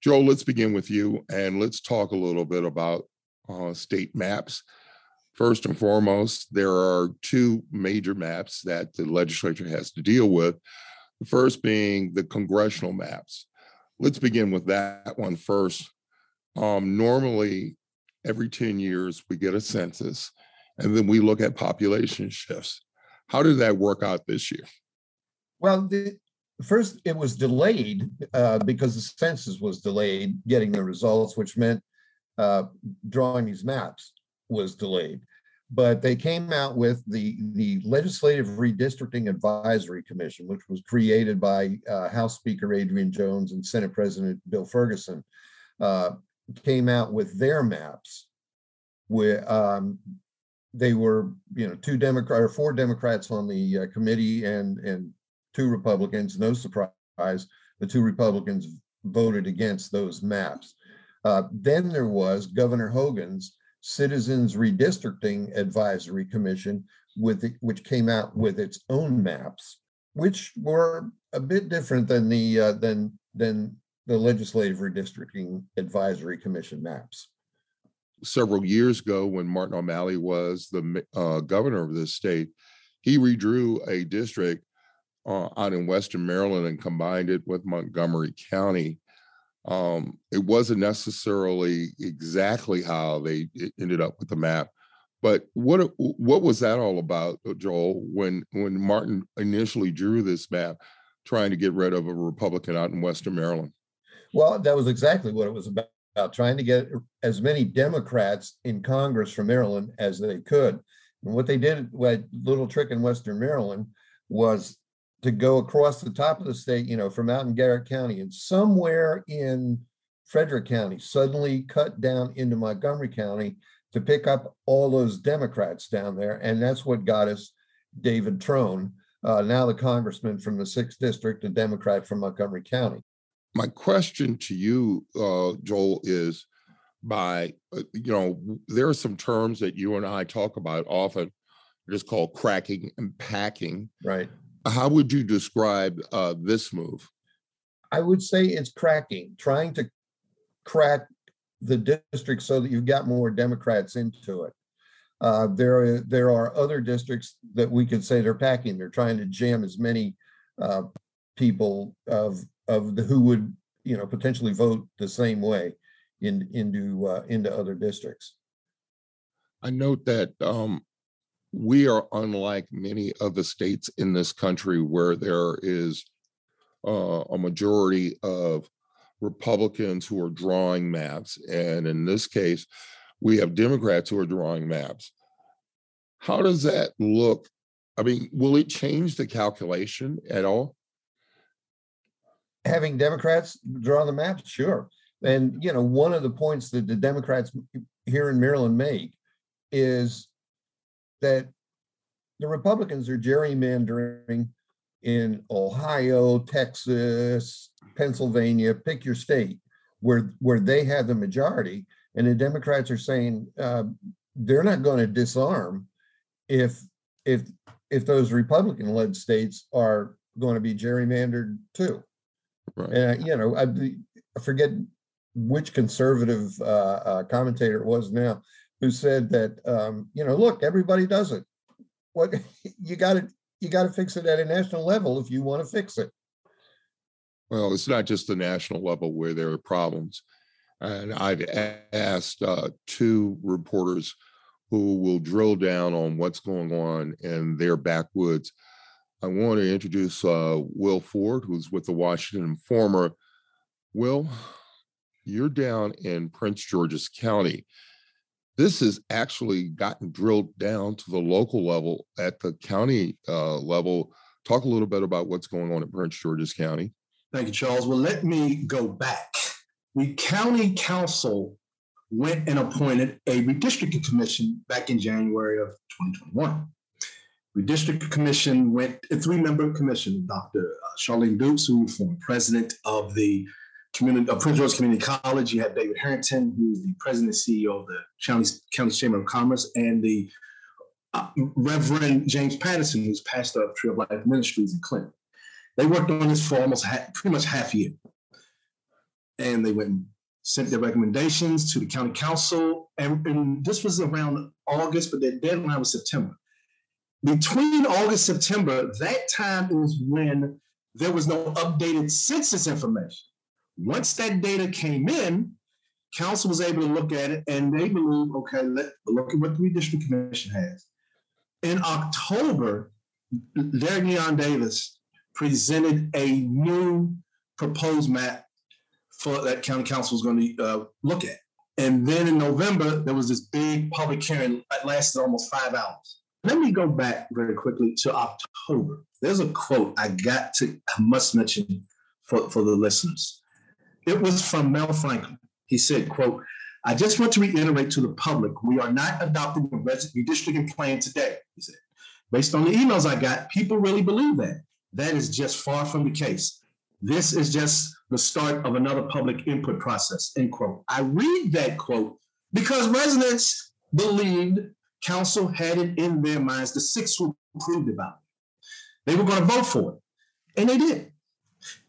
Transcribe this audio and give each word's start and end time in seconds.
Joel, 0.00 0.24
let's 0.24 0.44
begin 0.44 0.72
with 0.72 0.90
you 0.90 1.24
and 1.30 1.60
let's 1.60 1.80
talk 1.80 2.12
a 2.12 2.16
little 2.16 2.44
bit 2.44 2.64
about 2.64 3.08
uh, 3.48 3.74
state 3.74 4.14
maps. 4.14 4.62
First 5.32 5.66
and 5.66 5.76
foremost, 5.76 6.54
there 6.54 6.70
are 6.70 7.10
two 7.22 7.64
major 7.72 8.14
maps 8.14 8.62
that 8.62 8.94
the 8.94 9.04
legislature 9.04 9.68
has 9.68 9.90
to 9.92 10.02
deal 10.02 10.30
with. 10.30 10.56
The 11.20 11.26
first 11.26 11.62
being 11.62 12.12
the 12.14 12.24
congressional 12.24 12.92
maps. 12.92 13.46
Let's 13.98 14.18
begin 14.18 14.50
with 14.50 14.66
that 14.66 15.18
one 15.18 15.36
first. 15.36 15.88
Um, 16.56 16.96
normally, 16.96 17.76
every 18.26 18.48
10 18.48 18.78
years, 18.78 19.22
we 19.28 19.36
get 19.36 19.54
a 19.54 19.60
census 19.60 20.30
and 20.78 20.96
then 20.96 21.06
we 21.06 21.20
look 21.20 21.40
at 21.40 21.56
population 21.56 22.30
shifts. 22.30 22.82
How 23.28 23.42
did 23.42 23.58
that 23.58 23.76
work 23.76 24.02
out 24.02 24.26
this 24.26 24.50
year? 24.50 24.64
Well, 25.60 25.86
the, 25.86 26.16
first 26.62 27.00
it 27.04 27.16
was 27.16 27.36
delayed 27.36 28.08
uh, 28.32 28.58
because 28.58 28.94
the 28.94 29.00
census 29.00 29.60
was 29.60 29.80
delayed 29.80 30.38
getting 30.46 30.72
the 30.72 30.84
results, 30.84 31.36
which 31.36 31.56
meant 31.56 31.82
uh, 32.38 32.64
drawing 33.08 33.46
these 33.46 33.64
maps 33.64 34.12
was 34.48 34.74
delayed. 34.74 35.20
But 35.74 36.02
they 36.02 36.14
came 36.14 36.52
out 36.52 36.76
with 36.76 37.02
the 37.06 37.36
the 37.54 37.80
Legislative 37.84 38.46
Redistricting 38.46 39.28
Advisory 39.28 40.02
Commission, 40.04 40.46
which 40.46 40.68
was 40.68 40.82
created 40.82 41.40
by 41.40 41.78
uh, 41.90 42.08
House 42.08 42.36
Speaker 42.36 42.72
Adrienne 42.74 43.10
Jones 43.10 43.52
and 43.52 43.64
Senate 43.64 43.92
President 43.92 44.40
Bill 44.48 44.64
Ferguson, 44.64 45.24
uh, 45.80 46.10
came 46.64 46.88
out 46.88 47.12
with 47.12 47.38
their 47.38 47.62
maps. 47.62 48.28
Where 49.08 49.50
um, 49.52 49.98
they 50.72 50.94
were, 50.94 51.32
you 51.54 51.68
know, 51.68 51.74
two 51.76 51.96
Democrat 51.96 52.40
or 52.40 52.48
four 52.48 52.72
Democrats 52.72 53.30
on 53.30 53.48
the 53.48 53.78
uh, 53.78 53.86
committee 53.92 54.44
and 54.44 54.78
and 54.78 55.10
two 55.54 55.68
Republicans. 55.68 56.38
No 56.38 56.52
surprise, 56.52 57.46
the 57.80 57.86
two 57.86 58.02
Republicans 58.02 58.68
voted 59.04 59.46
against 59.46 59.92
those 59.92 60.22
maps. 60.22 60.74
Uh, 61.24 61.44
then 61.52 61.88
there 61.88 62.08
was 62.08 62.46
Governor 62.46 62.88
Hogan's 62.88 63.56
Citizens 63.86 64.56
Redistricting 64.56 65.54
Advisory 65.54 66.24
Commission, 66.24 66.84
with 67.18 67.42
the, 67.42 67.54
which 67.60 67.84
came 67.84 68.08
out 68.08 68.34
with 68.34 68.58
its 68.58 68.80
own 68.88 69.22
maps, 69.22 69.80
which 70.14 70.52
were 70.56 71.10
a 71.34 71.40
bit 71.40 71.68
different 71.68 72.08
than 72.08 72.30
the 72.30 72.58
uh, 72.58 72.72
than 72.72 73.12
than 73.34 73.76
the 74.06 74.16
Legislative 74.16 74.78
Redistricting 74.78 75.62
Advisory 75.76 76.38
Commission 76.38 76.82
maps. 76.82 77.28
Several 78.22 78.64
years 78.64 79.00
ago, 79.00 79.26
when 79.26 79.46
Martin 79.46 79.74
O'Malley 79.74 80.16
was 80.16 80.68
the 80.72 81.04
uh, 81.14 81.40
governor 81.40 81.82
of 81.82 81.94
this 81.94 82.14
state, 82.14 82.48
he 83.02 83.18
redrew 83.18 83.86
a 83.86 84.02
district 84.04 84.64
uh, 85.26 85.50
out 85.58 85.74
in 85.74 85.86
Western 85.86 86.24
Maryland 86.24 86.66
and 86.66 86.80
combined 86.80 87.28
it 87.28 87.42
with 87.46 87.66
Montgomery 87.66 88.32
County. 88.48 88.98
Um, 89.66 90.18
it 90.30 90.44
wasn't 90.44 90.80
necessarily 90.80 91.88
exactly 91.98 92.82
how 92.82 93.20
they 93.20 93.48
ended 93.80 94.00
up 94.00 94.18
with 94.18 94.28
the 94.28 94.36
map, 94.36 94.68
but 95.22 95.46
what 95.54 95.90
what 95.96 96.42
was 96.42 96.60
that 96.60 96.78
all 96.78 96.98
about, 96.98 97.40
uh, 97.48 97.54
Joel? 97.54 98.04
When 98.12 98.44
when 98.52 98.78
Martin 98.78 99.22
initially 99.38 99.90
drew 99.90 100.20
this 100.20 100.50
map, 100.50 100.76
trying 101.24 101.48
to 101.48 101.56
get 101.56 101.72
rid 101.72 101.94
of 101.94 102.06
a 102.06 102.14
Republican 102.14 102.76
out 102.76 102.90
in 102.90 103.00
Western 103.00 103.34
Maryland. 103.34 103.72
Well, 104.34 104.58
that 104.58 104.76
was 104.76 104.86
exactly 104.86 105.32
what 105.32 105.46
it 105.46 105.54
was 105.54 105.66
about. 105.66 105.88
Trying 106.32 106.58
to 106.58 106.62
get 106.62 106.88
as 107.22 107.40
many 107.40 107.64
Democrats 107.64 108.58
in 108.64 108.82
Congress 108.82 109.32
from 109.32 109.46
Maryland 109.46 109.92
as 109.98 110.18
they 110.18 110.38
could. 110.40 110.78
And 111.24 111.34
what 111.34 111.46
they 111.46 111.56
did, 111.56 111.88
what 111.90 112.22
little 112.44 112.68
trick 112.68 112.90
in 112.90 113.00
Western 113.00 113.38
Maryland, 113.40 113.86
was 114.28 114.76
to 115.24 115.32
go 115.32 115.56
across 115.56 116.02
the 116.02 116.10
top 116.10 116.38
of 116.38 116.46
the 116.46 116.54
state, 116.54 116.84
you 116.86 116.98
know, 116.98 117.08
from 117.08 117.30
out 117.30 117.46
in 117.46 117.54
Garrett 117.54 117.88
County 117.88 118.20
and 118.20 118.32
somewhere 118.32 119.24
in 119.26 119.80
Frederick 120.26 120.66
County, 120.66 120.98
suddenly 120.98 121.62
cut 121.62 121.98
down 122.02 122.34
into 122.36 122.56
Montgomery 122.56 123.08
County 123.08 123.56
to 123.92 124.02
pick 124.02 124.26
up 124.26 124.54
all 124.66 124.90
those 124.90 125.18
Democrats 125.18 125.88
down 125.88 126.14
there. 126.14 126.40
And 126.42 126.62
that's 126.62 126.84
what 126.84 127.06
got 127.06 127.28
us 127.28 127.52
David 127.98 128.38
Trone, 128.38 128.92
uh, 129.24 129.40
now 129.40 129.64
the 129.64 129.72
congressman 129.72 130.38
from 130.38 130.58
the 130.58 130.66
sixth 130.66 130.98
district, 130.98 131.44
a 131.44 131.48
Democrat 131.48 132.06
from 132.06 132.20
Montgomery 132.20 132.62
County. 132.62 133.00
my 133.54 133.68
question 133.68 134.36
to 134.36 134.54
you, 134.54 135.06
uh, 135.16 135.52
Joel, 135.62 136.00
is 136.02 136.46
by, 137.02 137.54
uh, 137.74 137.82
you 137.92 138.12
know, 138.12 138.40
there 138.68 138.88
are 138.88 138.94
some 138.94 139.16
terms 139.16 139.60
that 139.60 139.76
you 139.76 139.96
and 139.96 140.06
I 140.06 140.24
talk 140.24 140.56
about 140.56 140.86
often, 140.88 141.32
just 141.88 142.06
called 142.06 142.34
cracking 142.34 142.90
and 142.98 143.16
packing. 143.18 143.88
Right. 144.04 144.28
How 144.66 144.88
would 144.88 145.12
you 145.12 145.24
describe 145.24 146.00
uh, 146.12 146.34
this 146.38 146.72
move? 146.72 147.10
I 147.92 148.00
would 148.00 148.22
say 148.22 148.44
it's 148.44 148.72
cracking, 148.72 149.34
trying 149.38 149.74
to 149.74 149.88
crack 150.64 151.06
the 151.60 152.00
district 152.12 152.42
so 152.42 152.60
that 152.60 152.70
you've 152.70 152.86
got 152.86 153.06
more 153.06 153.30
Democrats 153.30 153.96
into 153.96 154.44
it. 154.44 154.52
Uh, 155.20 155.48
there, 155.54 155.78
are, 155.78 156.00
there 156.00 156.30
are 156.30 156.56
other 156.56 156.80
districts 156.80 157.36
that 157.54 157.70
we 157.70 157.86
could 157.86 158.04
say 158.04 158.20
they're 158.20 158.34
packing. 158.34 158.76
They're 158.76 158.88
trying 158.88 159.16
to 159.18 159.26
jam 159.26 159.64
as 159.64 159.78
many 159.78 160.16
uh, 160.60 160.82
people 161.36 161.94
of 162.06 162.38
of 162.68 162.96
the 162.96 163.02
who 163.02 163.20
would 163.20 163.54
you 163.84 163.96
know 163.96 164.06
potentially 164.06 164.52
vote 164.52 164.86
the 164.98 165.08
same 165.08 165.40
way 165.40 165.72
in 166.20 166.48
into 166.52 167.06
uh, 167.06 167.22
into 167.28 167.54
other 167.54 167.74
districts. 167.74 168.34
I 169.62 169.70
note 169.70 170.04
that 170.06 170.32
um, 170.40 170.84
we 171.54 171.88
are 171.88 172.06
unlike 172.12 172.66
many 172.70 173.12
of 173.20 173.34
the 173.34 173.44
states 173.44 173.88
in 173.98 174.12
this 174.12 174.32
country 174.32 174.82
where 174.82 175.16
there 175.16 175.56
is 175.62 176.04
uh, 176.86 177.22
a 177.30 177.38
majority 177.38 178.16
of 178.22 178.68
Republicans 179.20 180.06
who 180.06 180.22
are 180.22 180.30
drawing 180.30 180.90
maps, 180.90 181.38
and 181.48 181.86
in 181.86 182.04
this 182.04 182.26
case, 182.26 182.66
we 183.20 183.38
have 183.38 183.54
Democrats 183.54 184.10
who 184.10 184.18
are 184.18 184.26
drawing 184.26 184.68
maps. 184.68 185.12
How 186.18 186.42
does 186.42 186.62
that 186.64 186.90
look? 186.98 187.48
I 187.96 188.02
mean, 188.02 188.28
will 188.32 188.56
it 188.56 188.68
change 188.68 189.16
the 189.16 189.26
calculation 189.26 190.18
at 190.28 190.44
all? 190.44 190.74
having 192.64 192.96
Democrats 192.96 193.58
draw 193.80 194.04
the 194.04 194.12
maps, 194.12 194.48
sure. 194.48 194.88
And 195.22 195.62
you 195.62 195.72
know, 195.72 195.82
one 195.82 196.12
of 196.12 196.22
the 196.22 196.30
points 196.30 196.70
that 196.70 196.86
the 196.86 196.96
Democrats 196.96 197.52
here 198.06 198.30
in 198.30 198.40
Maryland 198.40 198.76
make 198.76 199.12
is 199.72 200.28
that 201.24 201.48
the 202.38 202.46
Republicans 202.46 203.08
are 203.08 203.18
gerrymandering 203.18 204.48
in 205.02 205.42
Ohio, 205.50 206.38
Texas, 206.40 207.70
Pennsylvania, 207.96 208.74
pick 208.74 209.04
your 209.04 209.14
state, 209.14 209.58
where 210.00 210.30
where 210.40 210.60
they 210.60 210.84
have 210.84 211.06
the 211.06 211.14
majority, 211.14 211.86
and 212.14 212.26
the 212.26 212.34
Democrats 212.34 212.90
are 212.90 212.98
saying 212.98 213.46
uh, 213.58 213.84
they're 214.36 214.62
not 214.62 214.82
going 214.82 214.98
to 214.98 215.06
disarm 215.06 215.86
if 216.48 216.80
if 217.24 217.42
if 217.90 218.04
those 218.04 218.32
Republican-led 218.32 219.16
states 219.16 219.66
are 219.72 220.16
going 220.38 220.54
to 220.54 220.60
be 220.60 220.74
gerrymandered 220.74 221.58
too. 221.74 222.02
Right. 222.76 222.92
And 222.92 223.26
you 223.26 223.36
know, 223.36 223.56
I, 223.56 223.64
I 224.36 224.40
forget 224.42 224.70
which 225.34 225.72
conservative 225.72 226.50
uh, 226.60 227.00
uh, 227.10 227.22
commentator 227.24 227.80
it 227.80 227.86
was 227.86 228.10
now 228.10 228.42
who 228.84 228.90
said 228.90 229.30
that 229.30 229.58
um, 229.66 230.08
you 230.14 230.24
know, 230.24 230.36
look, 230.36 230.62
everybody 230.62 231.06
does 231.06 231.32
it. 231.32 231.44
What 232.12 232.34
you 232.82 232.96
got 232.96 233.14
to 233.14 233.28
you 233.60 233.68
got 233.68 233.84
to 233.84 233.92
fix 233.92 234.16
it 234.16 234.26
at 234.26 234.40
a 234.40 234.44
national 234.44 234.84
level 234.84 235.20
if 235.20 235.30
you 235.30 235.42
want 235.42 235.62
to 235.62 235.68
fix 235.68 235.98
it. 235.98 236.10
Well, 237.50 237.72
it's 237.72 237.88
not 237.88 238.04
just 238.04 238.26
the 238.26 238.36
national 238.36 238.82
level 238.82 239.12
where 239.12 239.34
there 239.34 239.50
are 239.50 239.58
problems. 239.58 240.22
And 240.80 241.14
I've 241.14 241.42
asked 241.92 242.42
uh, 242.42 242.70
two 242.86 243.38
reporters 243.42 244.14
who 244.70 244.98
will 244.98 245.18
drill 245.18 245.56
down 245.56 245.94
on 245.94 246.16
what's 246.16 246.40
going 246.40 246.72
on 246.72 247.14
in 247.20 247.56
their 247.56 247.76
backwoods 247.76 248.52
I 249.24 249.26
want 249.26 249.58
to 249.58 249.72
introduce 249.72 250.22
uh, 250.22 250.60
Will 250.74 251.00
Ford, 251.00 251.44
who's 251.46 251.72
with 251.72 251.86
the 251.86 251.92
Washington 251.92 252.50
Informer. 252.50 253.12
Will, 253.94 254.28
you're 255.24 255.48
down 255.48 255.94
in 256.02 256.28
Prince 256.28 256.62
George's 256.62 257.08
County. 257.08 257.64
This 258.56 258.80
has 258.80 259.00
actually 259.10 259.64
gotten 259.64 260.10
drilled 260.12 260.56
down 260.58 260.94
to 260.96 261.10
the 261.10 261.18
local 261.18 261.66
level 261.66 262.06
at 262.18 262.38
the 262.40 262.52
county 262.54 263.18
uh, 263.28 263.58
level. 263.58 264.12
Talk 264.44 264.64
a 264.64 264.68
little 264.68 264.86
bit 264.86 265.02
about 265.02 265.26
what's 265.26 265.46
going 265.46 265.72
on 265.72 265.82
at 265.82 265.90
Prince 265.90 266.16
George's 266.16 266.52
County. 266.52 266.92
Thank 267.32 267.48
you, 267.48 267.52
Charles. 267.52 267.86
Well, 267.86 267.98
let 267.98 268.22
me 268.22 268.64
go 268.66 268.86
back. 268.86 269.34
The 269.96 270.14
county 270.14 270.72
council 270.74 271.56
went 272.10 272.48
and 272.48 272.58
appointed 272.58 273.18
a 273.26 273.42
redistricting 273.42 274.06
commission 274.06 274.62
back 274.68 274.88
in 274.88 275.00
January 275.00 275.60
of 275.60 275.68
2021. 276.00 276.68
The 277.56 277.62
district 277.62 278.10
commission 278.10 278.72
went 278.72 278.98
a 279.10 279.16
three-member 279.16 279.72
commission. 279.72 280.26
Dr. 280.26 280.60
Uh, 280.60 280.88
Charlene 280.98 281.38
Dukes, 281.38 281.66
who 281.66 281.82
was 281.82 281.96
former 281.96 282.16
president 282.20 282.74
of 282.84 283.14
the 283.14 283.46
community 283.94 284.30
of 284.30 284.40
Prince 284.40 284.58
George 284.58 284.76
Community 284.76 285.00
College. 285.00 285.52
You 285.52 285.62
have 285.62 285.74
David 285.74 285.96
Harrington, 285.98 286.54
who's 286.56 286.82
the 286.82 286.94
president 286.98 287.34
and 287.34 287.58
CEO 287.58 287.80
of 287.80 287.86
the 287.86 287.98
county, 288.24 288.50
county 288.72 288.90
Chamber 288.90 289.20
of 289.20 289.26
Commerce, 289.26 289.70
and 289.74 290.02
the 290.02 290.30
uh, 291.12 291.28
Reverend 291.36 292.28
James 292.28 292.56
Patterson, 292.56 293.04
who's 293.04 293.20
pastor 293.22 293.62
of 293.62 293.74
Tree 293.76 293.90
of 293.90 293.98
Life 293.98 294.26
Ministries 294.26 294.74
in 294.74 294.80
Clinton. 294.82 295.12
They 295.76 295.86
worked 295.86 296.10
on 296.10 296.28
this 296.28 296.46
for 296.46 296.60
almost 296.60 296.84
pretty 297.14 297.32
much 297.32 297.44
half 297.44 297.74
a 297.74 297.78
year. 297.78 297.90
And 299.38 299.64
they 299.64 299.72
went 299.72 299.90
and 299.90 300.06
sent 300.42 300.70
their 300.70 300.78
recommendations 300.78 301.72
to 301.72 301.80
the 301.80 301.86
county 301.86 302.12
council. 302.12 302.90
And, 302.98 303.26
and 303.26 303.64
this 303.64 303.82
was 303.82 304.00
around 304.00 304.50
August, 304.66 305.10
but 305.10 305.20
their 305.20 305.38
deadline 305.38 305.78
was 305.78 305.90
September 305.90 306.36
between 307.24 307.86
August 307.86 308.26
September, 308.26 308.92
that 308.98 309.28
time 309.34 309.82
is 309.82 310.00
when 310.06 310.60
there 310.94 311.12
was 311.12 311.26
no 311.26 311.52
updated 311.52 312.10
census 312.10 312.66
information. 312.66 313.24
Once 313.76 314.14
that 314.14 314.40
data 314.40 314.68
came 314.68 315.08
in, 315.08 315.52
council 316.16 316.48
was 316.48 316.60
able 316.60 316.82
to 316.82 316.92
look 316.92 317.12
at 317.12 317.30
it 317.30 317.44
and 317.48 317.72
they 317.72 317.88
believe, 317.88 318.34
okay, 318.34 318.62
let 318.62 318.92
look 319.06 319.32
at 319.32 319.40
what 319.40 319.56
the 319.56 319.62
redistricting 319.62 320.06
commission 320.06 320.52
has. 320.52 320.86
In 321.62 321.80
October, 321.84 322.92
Derrick 323.56 324.04
Leon 324.04 324.36
Davis 324.36 324.98
presented 325.34 326.10
a 326.14 326.40
new 326.40 327.16
proposed 327.58 328.10
map 328.10 328.46
for 329.18 329.40
that 329.42 329.62
county 329.62 329.84
council 329.84 330.16
was 330.16 330.22
going 330.22 330.56
to 330.56 330.64
uh, 330.64 330.84
look 331.02 331.24
at. 331.24 331.38
And 331.76 332.06
then 332.06 332.28
in 332.28 332.38
November, 332.38 333.00
there 333.00 333.14
was 333.14 333.28
this 333.28 333.40
big 333.40 333.90
public 333.90 334.22
hearing 334.22 334.62
that 334.70 334.86
lasted 334.86 335.20
almost 335.20 335.50
five 335.50 335.74
hours. 335.74 336.20
Let 336.44 336.58
me 336.58 336.70
go 336.70 336.86
back 336.86 337.28
very 337.32 337.54
quickly 337.54 337.94
to 338.02 338.14
October. 338.14 339.02
There's 339.22 339.40
a 339.40 339.48
quote 339.48 339.94
I 339.98 340.08
got 340.08 340.52
to, 340.58 340.78
I 340.96 341.00
must 341.00 341.34
mention 341.34 341.86
for, 342.24 342.50
for 342.50 342.62
the 342.62 342.76
listeners. 342.76 343.42
It 344.06 344.20
was 344.20 344.46
from 344.48 344.72
Mel 344.72 344.92
Franklin. 344.92 345.38
He 345.66 345.78
said, 345.78 346.08
quote, 346.08 346.42
I 346.84 346.94
just 346.94 347.18
want 347.18 347.32
to 347.32 347.40
reiterate 347.40 347.90
to 347.92 348.02
the 348.02 348.10
public, 348.10 348.62
we 348.62 348.78
are 348.78 348.92
not 348.92 349.22
adopting 349.22 349.70
a 349.72 349.76
redistricting 349.76 350.74
plan 350.74 351.00
today, 351.00 351.38
he 351.54 351.62
said. 351.62 351.76
Based 352.30 352.54
on 352.54 352.64
the 352.64 352.72
emails 352.72 353.06
I 353.06 353.18
got, 353.18 353.48
people 353.50 353.78
really 353.78 354.02
believe 354.02 354.36
that. 354.38 354.62
That 354.92 355.14
is 355.14 355.34
just 355.34 355.58
far 355.58 355.86
from 355.86 356.04
the 356.04 356.10
case. 356.10 356.62
This 357.00 357.32
is 357.32 357.52
just 357.52 357.94
the 358.10 358.18
start 358.18 358.66
of 358.66 358.74
another 358.74 359.02
public 359.04 359.46
input 359.46 359.80
process, 359.80 360.32
end 360.36 360.52
quote. 360.52 360.84
I 360.88 361.00
read 361.00 361.52
that 361.52 361.78
quote 361.78 362.18
because 362.52 362.88
residents 362.88 363.72
believed 363.94 364.60
council 365.02 365.48
had 365.48 365.78
it 365.78 365.98
in 365.98 366.22
their 366.22 366.40
minds, 366.40 366.72
the 366.72 366.80
six 366.80 367.16
who 367.16 367.36
approved 367.56 367.88
about 367.88 368.14
it. 368.14 368.20
They 369.06 369.16
were 369.16 369.24
going 369.24 369.40
to 369.40 369.44
vote 369.44 369.66
for 369.66 369.92
it, 369.94 370.60
and 370.60 370.68
they 370.68 370.78
did. 370.78 371.12